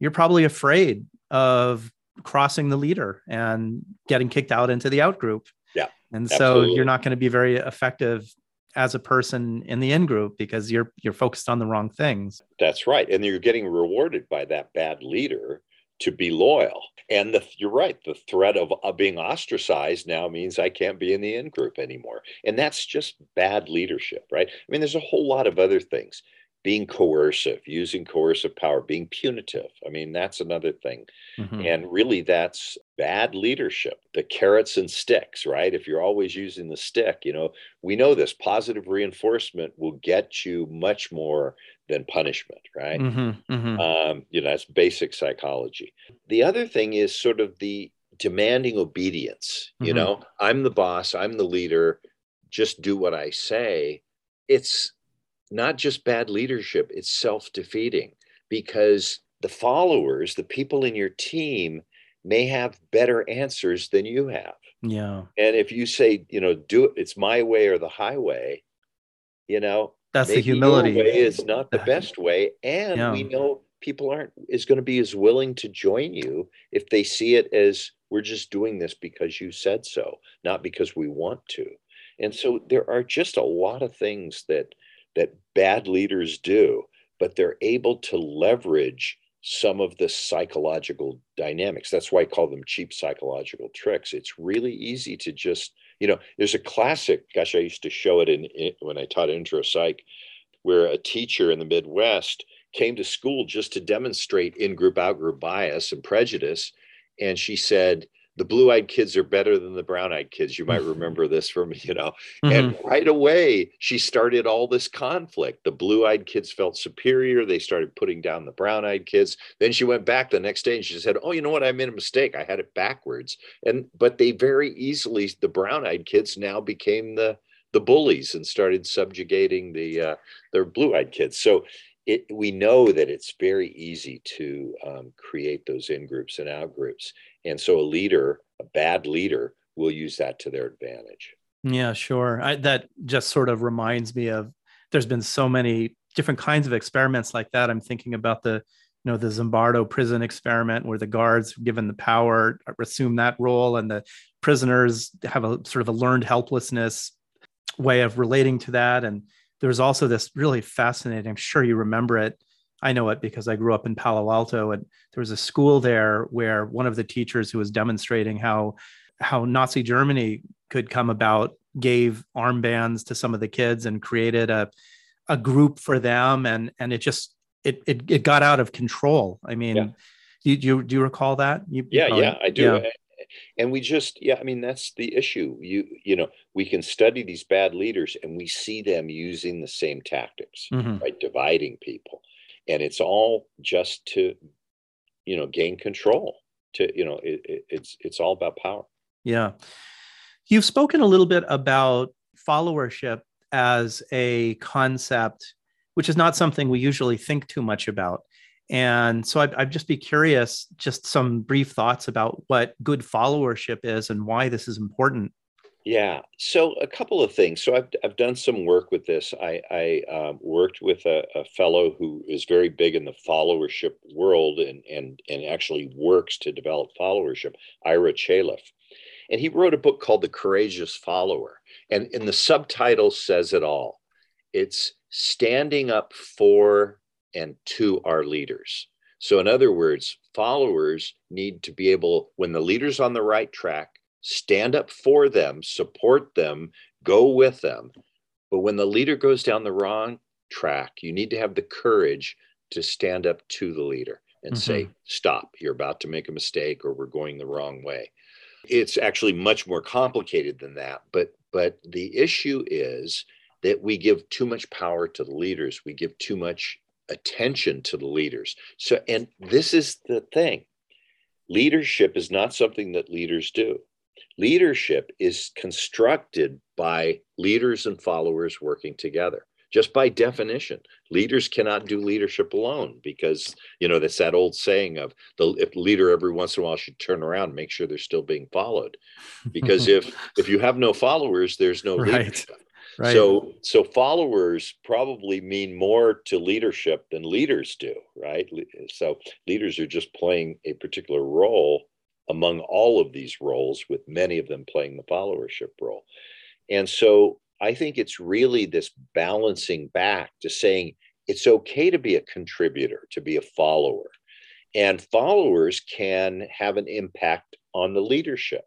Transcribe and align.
you're 0.00 0.10
probably 0.10 0.44
afraid 0.44 1.06
of 1.30 1.90
crossing 2.22 2.68
the 2.68 2.76
leader 2.76 3.22
and 3.28 3.84
getting 4.08 4.28
kicked 4.28 4.52
out 4.52 4.70
into 4.70 4.90
the 4.90 5.02
out 5.02 5.18
group. 5.18 5.46
Yeah. 5.74 5.88
And 6.12 6.30
so 6.30 6.62
you're 6.62 6.84
not 6.84 7.02
going 7.02 7.10
to 7.10 7.16
be 7.16 7.28
very 7.28 7.56
effective 7.56 8.32
as 8.76 8.94
a 8.94 8.98
person 8.98 9.62
in 9.66 9.80
the 9.80 9.92
in 9.92 10.06
group 10.06 10.38
because 10.38 10.70
you're 10.70 10.92
you're 11.02 11.12
focused 11.12 11.48
on 11.48 11.58
the 11.58 11.66
wrong 11.66 11.90
things. 11.90 12.42
That's 12.58 12.86
right. 12.86 13.08
And 13.10 13.24
you're 13.24 13.38
getting 13.38 13.66
rewarded 13.66 14.28
by 14.28 14.44
that 14.46 14.72
bad 14.72 15.02
leader 15.02 15.62
to 16.00 16.12
be 16.12 16.30
loyal. 16.30 16.80
And 17.10 17.34
the, 17.34 17.42
you're 17.56 17.70
right, 17.70 17.98
the 18.04 18.14
threat 18.28 18.56
of, 18.56 18.72
of 18.82 18.96
being 18.96 19.18
ostracized 19.18 20.06
now 20.06 20.28
means 20.28 20.58
I 20.58 20.68
can't 20.68 20.98
be 20.98 21.14
in 21.14 21.20
the 21.20 21.34
in 21.34 21.48
group 21.48 21.78
anymore. 21.78 22.22
And 22.44 22.58
that's 22.58 22.84
just 22.84 23.16
bad 23.34 23.68
leadership, 23.68 24.26
right? 24.30 24.48
I 24.48 24.70
mean, 24.70 24.80
there's 24.80 24.94
a 24.94 25.00
whole 25.00 25.26
lot 25.26 25.46
of 25.46 25.58
other 25.58 25.80
things 25.80 26.22
being 26.64 26.86
coercive, 26.86 27.60
using 27.66 28.04
coercive 28.04 28.54
power, 28.56 28.80
being 28.80 29.06
punitive. 29.06 29.70
I 29.86 29.90
mean, 29.90 30.12
that's 30.12 30.40
another 30.40 30.72
thing. 30.72 31.06
Mm-hmm. 31.38 31.60
And 31.60 31.92
really, 31.92 32.22
that's 32.22 32.76
bad 32.96 33.34
leadership. 33.34 34.00
The 34.12 34.24
carrots 34.24 34.76
and 34.76 34.90
sticks, 34.90 35.46
right? 35.46 35.72
If 35.72 35.86
you're 35.86 36.02
always 36.02 36.34
using 36.34 36.68
the 36.68 36.76
stick, 36.76 37.20
you 37.24 37.32
know, 37.32 37.52
we 37.82 37.96
know 37.96 38.14
this 38.14 38.32
positive 38.32 38.88
reinforcement 38.88 39.72
will 39.76 40.00
get 40.02 40.44
you 40.44 40.66
much 40.70 41.12
more 41.12 41.54
than 41.88 42.04
punishment, 42.04 42.62
right? 42.76 43.00
Mm-hmm. 43.00 43.52
Mm-hmm. 43.52 43.80
Um, 43.80 44.26
you 44.30 44.40
know, 44.40 44.50
that's 44.50 44.64
basic 44.64 45.14
psychology. 45.14 45.94
The 46.28 46.42
other 46.42 46.66
thing 46.66 46.92
is 46.92 47.14
sort 47.14 47.40
of 47.40 47.58
the 47.60 47.90
demanding 48.18 48.78
obedience. 48.78 49.72
You 49.80 49.94
mm-hmm. 49.94 49.96
know, 49.96 50.20
I'm 50.40 50.64
the 50.64 50.70
boss, 50.70 51.14
I'm 51.14 51.34
the 51.34 51.44
leader, 51.44 52.00
just 52.50 52.82
do 52.82 52.96
what 52.96 53.14
I 53.14 53.30
say. 53.30 54.02
It's 54.48 54.92
not 55.50 55.76
just 55.76 56.04
bad 56.04 56.30
leadership, 56.30 56.90
it's 56.94 57.10
self 57.10 57.50
defeating 57.52 58.12
because 58.48 59.20
the 59.40 59.48
followers, 59.48 60.34
the 60.34 60.42
people 60.42 60.84
in 60.84 60.94
your 60.94 61.10
team, 61.10 61.82
may 62.24 62.46
have 62.46 62.78
better 62.90 63.28
answers 63.28 63.88
than 63.88 64.04
you 64.04 64.28
have. 64.28 64.54
Yeah. 64.82 65.22
And 65.36 65.56
if 65.56 65.72
you 65.72 65.86
say, 65.86 66.26
you 66.28 66.40
know, 66.40 66.54
do 66.54 66.84
it, 66.84 66.92
it's 66.96 67.16
my 67.16 67.42
way 67.42 67.68
or 67.68 67.78
the 67.78 67.88
highway, 67.88 68.62
you 69.46 69.60
know, 69.60 69.94
that's 70.12 70.30
the 70.30 70.40
humility. 70.40 70.90
Your 70.90 71.04
way 71.04 71.18
is 71.18 71.44
not 71.44 71.70
the 71.70 71.78
best 71.78 72.18
way. 72.18 72.52
And 72.62 72.96
yeah. 72.96 73.12
we 73.12 73.22
know 73.22 73.62
people 73.80 74.10
aren't 74.10 74.32
is 74.48 74.64
going 74.64 74.76
to 74.76 74.82
be 74.82 74.98
as 74.98 75.14
willing 75.14 75.54
to 75.56 75.68
join 75.68 76.14
you 76.14 76.48
if 76.72 76.88
they 76.90 77.04
see 77.04 77.36
it 77.36 77.52
as 77.52 77.92
we're 78.10 78.20
just 78.22 78.50
doing 78.50 78.78
this 78.78 78.94
because 78.94 79.40
you 79.40 79.52
said 79.52 79.84
so, 79.84 80.18
not 80.44 80.62
because 80.62 80.96
we 80.96 81.08
want 81.08 81.40
to. 81.48 81.66
And 82.18 82.34
so 82.34 82.60
there 82.68 82.88
are 82.90 83.02
just 83.02 83.36
a 83.36 83.42
lot 83.42 83.82
of 83.82 83.94
things 83.94 84.44
that 84.48 84.74
that 85.18 85.34
bad 85.54 85.88
leaders 85.88 86.38
do, 86.38 86.84
but 87.18 87.34
they're 87.34 87.56
able 87.60 87.96
to 87.96 88.16
leverage 88.16 89.18
some 89.42 89.80
of 89.80 89.96
the 89.98 90.08
psychological 90.08 91.20
dynamics. 91.36 91.90
That's 91.90 92.12
why 92.12 92.20
I 92.20 92.24
call 92.24 92.48
them 92.48 92.62
cheap 92.66 92.92
psychological 92.92 93.68
tricks. 93.74 94.12
It's 94.12 94.38
really 94.38 94.72
easy 94.72 95.16
to 95.18 95.32
just, 95.32 95.72
you 95.98 96.06
know, 96.06 96.18
there's 96.36 96.54
a 96.54 96.60
classic, 96.60 97.24
gosh, 97.34 97.54
I 97.54 97.58
used 97.58 97.82
to 97.82 97.90
show 97.90 98.20
it 98.20 98.28
in, 98.28 98.44
in 98.44 98.72
when 98.80 98.96
I 98.96 99.06
taught 99.06 99.28
intro 99.28 99.62
psych, 99.62 100.04
where 100.62 100.86
a 100.86 100.96
teacher 100.98 101.50
in 101.50 101.58
the 101.58 101.64
Midwest 101.64 102.44
came 102.72 102.94
to 102.96 103.04
school 103.04 103.44
just 103.44 103.72
to 103.72 103.80
demonstrate 103.80 104.56
in 104.56 104.76
group 104.76 104.98
out 104.98 105.18
group 105.18 105.40
bias 105.40 105.90
and 105.92 106.02
prejudice. 106.02 106.72
And 107.20 107.38
she 107.38 107.56
said, 107.56 108.06
the 108.38 108.44
blue-eyed 108.44 108.88
kids 108.88 109.16
are 109.16 109.24
better 109.24 109.58
than 109.58 109.74
the 109.74 109.82
brown-eyed 109.82 110.30
kids. 110.30 110.58
You 110.58 110.64
might 110.64 110.82
remember 110.82 111.28
this 111.28 111.48
from 111.48 111.72
you 111.74 111.94
know 111.94 112.12
mm-hmm. 112.44 112.52
and 112.52 112.78
right 112.84 113.06
away 113.06 113.72
she 113.78 113.98
started 113.98 114.46
all 114.46 114.66
this 114.66 114.88
conflict. 114.88 115.64
The 115.64 115.72
blue-eyed 115.72 116.26
kids 116.26 116.52
felt 116.52 116.76
superior. 116.76 117.44
They 117.44 117.58
started 117.58 117.96
putting 117.96 118.20
down 118.20 118.44
the 118.44 118.52
brown-eyed 118.52 119.06
kids. 119.06 119.36
Then 119.60 119.72
she 119.72 119.84
went 119.84 120.04
back 120.04 120.30
the 120.30 120.40
next 120.40 120.64
day 120.64 120.76
and 120.76 120.84
she 120.84 120.98
said 120.98 121.16
oh 121.22 121.32
you 121.32 121.42
know 121.42 121.50
what? 121.50 121.64
I 121.64 121.72
made 121.72 121.88
a 121.88 121.92
mistake. 121.92 122.34
I 122.34 122.44
had 122.44 122.60
it 122.60 122.72
backwards. 122.74 123.36
And 123.66 123.86
but 123.98 124.18
they 124.18 124.32
very 124.32 124.70
easily 124.74 125.30
the 125.40 125.48
brown-eyed 125.48 126.06
kids 126.06 126.38
now 126.38 126.60
became 126.60 127.14
the 127.14 127.38
the 127.72 127.80
bullies 127.80 128.34
and 128.34 128.46
started 128.46 128.86
subjugating 128.86 129.72
the 129.72 130.00
uh, 130.00 130.16
their 130.52 130.64
blue-eyed 130.64 131.12
kids. 131.12 131.38
So 131.38 131.64
it, 132.08 132.24
we 132.32 132.50
know 132.50 132.90
that 132.90 133.10
it's 133.10 133.34
very 133.38 133.68
easy 133.72 134.22
to 134.38 134.74
um, 134.86 135.12
create 135.18 135.66
those 135.66 135.90
in 135.90 136.06
groups 136.06 136.38
and 136.38 136.48
out 136.48 136.74
groups. 136.74 137.12
And 137.44 137.60
so 137.60 137.80
a 137.80 137.82
leader, 137.82 138.40
a 138.60 138.64
bad 138.64 139.06
leader, 139.06 139.54
will 139.76 139.90
use 139.90 140.16
that 140.16 140.38
to 140.40 140.50
their 140.50 140.66
advantage. 140.66 141.34
Yeah, 141.62 141.92
sure. 141.92 142.40
I, 142.42 142.56
that 142.56 142.88
just 143.04 143.28
sort 143.28 143.48
of 143.48 143.62
reminds 143.62 144.14
me 144.14 144.28
of 144.28 144.52
there's 144.90 145.06
been 145.06 145.22
so 145.22 145.48
many 145.48 145.96
different 146.14 146.38
kinds 146.38 146.66
of 146.66 146.72
experiments 146.72 147.34
like 147.34 147.50
that. 147.52 147.70
I'm 147.70 147.80
thinking 147.80 148.14
about 148.14 148.42
the 148.42 148.62
you 149.04 149.12
know 149.12 149.16
the 149.16 149.28
Zimbardo 149.28 149.88
prison 149.88 150.22
experiment 150.22 150.84
where 150.84 150.98
the 150.98 151.06
guards 151.06 151.54
given 151.54 151.86
the 151.86 151.94
power 151.94 152.58
assume 152.80 153.16
that 153.16 153.36
role 153.38 153.76
and 153.76 153.88
the 153.88 154.02
prisoners 154.40 155.12
have 155.24 155.44
a 155.44 155.60
sort 155.64 155.82
of 155.82 155.88
a 155.88 155.92
learned 155.92 156.24
helplessness 156.24 157.12
way 157.78 158.00
of 158.00 158.18
relating 158.18 158.58
to 158.58 158.72
that 158.72 159.04
and 159.04 159.22
there's 159.60 159.80
also 159.80 160.06
this 160.06 160.30
really 160.34 160.60
fascinating, 160.60 161.30
I'm 161.30 161.36
sure 161.36 161.62
you 161.62 161.76
remember 161.76 162.18
it. 162.18 162.40
I 162.82 162.92
know 162.92 163.08
it 163.08 163.20
because 163.20 163.48
I 163.48 163.56
grew 163.56 163.74
up 163.74 163.86
in 163.86 163.94
Palo 163.94 164.30
Alto 164.30 164.70
and 164.70 164.84
there 165.12 165.20
was 165.20 165.30
a 165.30 165.36
school 165.36 165.80
there 165.80 166.24
where 166.30 166.64
one 166.64 166.86
of 166.86 166.96
the 166.96 167.04
teachers 167.04 167.50
who 167.50 167.58
was 167.58 167.70
demonstrating 167.70 168.36
how 168.36 168.76
how 169.20 169.44
Nazi 169.44 169.82
Germany 169.82 170.42
could 170.70 170.90
come 170.90 171.10
about 171.10 171.54
gave 171.78 172.24
armbands 172.36 173.06
to 173.06 173.14
some 173.14 173.34
of 173.34 173.40
the 173.40 173.48
kids 173.48 173.86
and 173.86 174.00
created 174.00 174.50
a 174.50 174.70
a 175.28 175.36
group 175.36 175.78
for 175.78 175.98
them 175.98 176.46
and 176.46 176.72
and 176.78 176.92
it 176.92 176.98
just 176.98 177.34
it 177.64 177.82
it, 177.86 178.10
it 178.10 178.22
got 178.22 178.42
out 178.42 178.60
of 178.60 178.72
control. 178.72 179.40
I 179.44 179.54
mean, 179.56 179.76
yeah. 179.76 179.86
do, 180.44 180.50
you, 180.50 180.56
do 180.56 180.66
you 180.66 180.82
do 180.84 180.96
you 180.96 181.02
recall 181.02 181.36
that? 181.36 181.62
You, 181.68 181.86
yeah, 181.90 182.14
yeah, 182.14 182.38
I 182.42 182.50
do. 182.50 182.80
Yeah 182.82 182.90
and 183.56 183.70
we 183.70 183.80
just 183.80 184.20
yeah 184.22 184.36
i 184.40 184.42
mean 184.42 184.60
that's 184.60 184.92
the 184.94 185.14
issue 185.14 185.56
you 185.60 185.84
you 186.04 186.16
know 186.16 186.28
we 186.54 186.64
can 186.64 186.82
study 186.82 187.22
these 187.22 187.44
bad 187.44 187.74
leaders 187.74 188.16
and 188.22 188.36
we 188.36 188.46
see 188.46 188.82
them 188.82 189.08
using 189.08 189.60
the 189.60 189.68
same 189.68 190.00
tactics 190.00 190.68
mm-hmm. 190.72 190.98
right 190.98 191.18
dividing 191.20 191.76
people 191.80 192.22
and 192.68 192.82
it's 192.82 193.00
all 193.00 193.46
just 193.60 194.04
to 194.14 194.34
you 195.24 195.36
know 195.36 195.46
gain 195.46 195.76
control 195.76 196.36
to 196.74 196.90
you 196.96 197.04
know 197.04 197.20
it, 197.22 197.40
it, 197.44 197.64
it's 197.68 197.96
it's 198.00 198.20
all 198.20 198.32
about 198.32 198.56
power. 198.56 198.82
Yeah. 199.24 199.52
You've 200.46 200.64
spoken 200.64 201.00
a 201.00 201.06
little 201.06 201.26
bit 201.26 201.44
about 201.48 202.14
followership 202.48 203.20
as 203.52 204.02
a 204.12 204.54
concept 204.56 205.54
which 205.98 206.08
is 206.08 206.16
not 206.16 206.36
something 206.36 206.68
we 206.68 206.78
usually 206.78 207.16
think 207.16 207.48
too 207.48 207.60
much 207.60 207.88
about. 207.88 208.22
And 208.70 209.26
so 209.26 209.40
I'd, 209.40 209.52
I'd, 209.56 209.72
just 209.72 209.88
be 209.88 209.96
curious, 209.96 210.68
just 210.76 211.04
some 211.04 211.40
brief 211.40 211.72
thoughts 211.72 212.06
about 212.06 212.40
what 212.46 212.74
good 212.84 213.00
followership 213.00 213.78
is 213.82 214.08
and 214.08 214.24
why 214.24 214.48
this 214.48 214.68
is 214.68 214.78
important. 214.78 215.32
Yeah, 215.84 216.20
so 216.36 216.72
a 216.74 216.86
couple 216.86 217.22
of 217.22 217.32
things. 217.32 217.62
So 217.62 217.74
I've, 217.74 217.88
I've 218.04 218.16
done 218.16 218.36
some 218.36 218.66
work 218.66 218.90
with 218.90 219.06
this. 219.06 219.32
I, 219.40 219.62
I 219.70 220.02
um, 220.12 220.38
worked 220.42 220.80
with 220.82 221.06
a, 221.06 221.24
a, 221.34 221.44
fellow 221.44 221.94
who 221.98 222.22
is 222.28 222.44
very 222.44 222.68
big 222.68 222.94
in 222.94 223.04
the 223.04 223.14
followership 223.26 223.92
world 224.12 224.58
and, 224.58 224.82
and, 224.84 225.18
and 225.30 225.44
actually 225.46 225.90
works 225.96 226.36
to 226.38 226.52
develop 226.52 226.90
followership, 227.00 227.54
Ira 227.86 228.12
Chaleff. 228.12 228.60
And 229.30 229.40
he 229.40 229.48
wrote 229.48 229.72
a 229.72 229.78
book 229.78 230.00
called 230.02 230.22
The 230.22 230.28
Courageous 230.28 230.94
Follower. 230.94 231.60
And, 231.90 232.08
and 232.12 232.28
the 232.28 232.32
subtitle 232.32 233.10
says 233.10 233.52
it 233.52 233.62
all 233.62 234.00
it's 234.52 234.92
standing 235.10 235.90
up 235.90 236.12
for 236.12 236.98
and 237.34 237.56
to 237.64 238.00
our 238.04 238.24
leaders. 238.24 238.88
So, 239.18 239.40
in 239.40 239.48
other 239.48 239.72
words, 239.72 240.16
followers 240.34 241.14
need 241.30 241.62
to 241.64 241.72
be 241.72 241.90
able, 241.90 242.30
when 242.36 242.52
the 242.52 242.60
leader's 242.60 243.00
on 243.00 243.12
the 243.12 243.22
right 243.22 243.50
track, 243.52 243.90
stand 244.20 244.74
up 244.74 244.90
for 244.90 245.28
them, 245.28 245.62
support 245.62 246.34
them, 246.34 246.72
go 247.04 247.28
with 247.28 247.60
them. 247.60 247.90
But 248.50 248.60
when 248.60 248.76
the 248.76 248.86
leader 248.86 249.16
goes 249.16 249.42
down 249.42 249.64
the 249.64 249.72
wrong 249.72 250.18
track, 250.50 251.02
you 251.02 251.12
need 251.12 251.30
to 251.30 251.38
have 251.38 251.54
the 251.54 251.62
courage 251.62 252.36
to 252.70 252.82
stand 252.82 253.26
up 253.26 253.46
to 253.48 253.72
the 253.72 253.82
leader 253.82 254.20
and 254.42 254.54
mm-hmm. 254.54 254.60
say, 254.60 254.88
Stop, 255.04 255.54
you're 255.60 255.72
about 255.72 256.00
to 256.00 256.08
make 256.08 256.28
a 256.28 256.32
mistake, 256.32 256.84
or 256.84 256.92
we're 256.92 257.06
going 257.06 257.38
the 257.38 257.46
wrong 257.46 257.82
way. 257.82 258.10
It's 258.68 258.98
actually 258.98 259.32
much 259.32 259.66
more 259.66 259.82
complicated 259.82 260.58
than 260.58 260.74
that. 260.74 261.02
But 261.12 261.32
but 261.52 261.78
the 261.84 262.16
issue 262.16 262.64
is 262.66 263.24
that 263.62 263.82
we 263.82 263.96
give 263.96 264.28
too 264.30 264.46
much 264.46 264.70
power 264.70 265.08
to 265.08 265.24
the 265.24 265.34
leaders. 265.34 265.82
We 265.84 265.94
give 265.94 266.16
too 266.18 266.36
much 266.36 266.78
attention 267.08 267.82
to 267.82 267.96
the 267.96 268.06
leaders. 268.06 268.54
So, 268.76 269.00
and 269.08 269.28
this 269.40 269.74
is 269.74 269.96
the 270.06 270.20
thing 270.32 270.64
leadership 271.48 272.16
is 272.16 272.30
not 272.30 272.54
something 272.54 272.92
that 272.92 273.10
leaders 273.10 273.50
do. 273.50 273.80
Leadership 274.38 275.10
is 275.18 275.50
constructed 275.56 276.60
by 276.76 277.20
leaders 277.38 277.86
and 277.86 278.00
followers 278.00 278.60
working 278.60 278.94
together. 278.96 279.44
Just 279.70 279.92
by 279.92 280.08
definition, 280.08 280.80
leaders 281.10 281.46
cannot 281.46 281.86
do 281.86 282.00
leadership 282.00 282.54
alone 282.54 283.00
because 283.02 283.54
you 283.80 283.88
know 283.88 283.98
that's 283.98 284.16
that 284.16 284.34
old 284.34 284.54
saying 284.54 284.96
of 284.96 285.12
the 285.36 285.52
if 285.58 285.76
leader 285.76 286.10
every 286.10 286.32
once 286.32 286.56
in 286.56 286.62
a 286.62 286.66
while 286.66 286.76
should 286.76 286.98
turn 286.98 287.22
around 287.22 287.48
and 287.48 287.54
make 287.54 287.70
sure 287.70 287.86
they're 287.86 287.98
still 287.98 288.22
being 288.22 288.48
followed. 288.50 288.96
Because 289.52 289.86
if 289.86 290.14
if 290.38 290.48
you 290.48 290.58
have 290.58 290.78
no 290.78 290.94
followers, 290.94 291.58
there's 291.58 291.84
no 291.84 291.98
right. 291.98 292.12
leadership. 292.12 292.50
Right. 293.00 293.12
So 293.12 293.52
so 293.62 293.84
followers 293.84 294.74
probably 294.82 295.40
mean 295.40 295.78
more 295.78 296.20
to 296.24 296.38
leadership 296.40 297.06
than 297.12 297.22
leaders 297.22 297.76
do, 297.78 297.94
right? 298.16 298.50
So 298.92 299.20
leaders 299.46 299.78
are 299.78 299.86
just 299.86 300.12
playing 300.14 300.58
a 300.64 300.72
particular 300.72 301.22
role 301.22 301.84
among 302.30 302.60
all 302.60 303.00
of 303.00 303.12
these 303.12 303.36
roles, 303.40 303.84
with 303.88 304.00
many 304.06 304.38
of 304.38 304.48
them 304.48 304.64
playing 304.70 304.96
the 304.96 305.02
followership 305.04 305.70
role. 305.80 306.04
And 306.70 306.88
so 306.88 307.40
I 307.60 307.74
think 307.74 307.98
it's 307.98 308.20
really 308.20 308.66
this 308.66 308.90
balancing 309.14 309.88
back 309.88 310.30
to 310.42 310.50
saying 310.50 310.94
it's 311.26 311.46
okay 311.46 311.90
to 311.90 311.98
be 311.98 312.16
a 312.16 312.22
contributor, 312.22 313.06
to 313.12 313.20
be 313.20 313.36
a 313.36 313.42
follower. 313.42 314.10
And 314.74 315.00
followers 315.00 315.80
can 315.80 316.46
have 316.56 316.76
an 316.76 316.88
impact 316.88 317.56
on 317.74 317.94
the 317.94 318.00
leadership. 318.00 318.64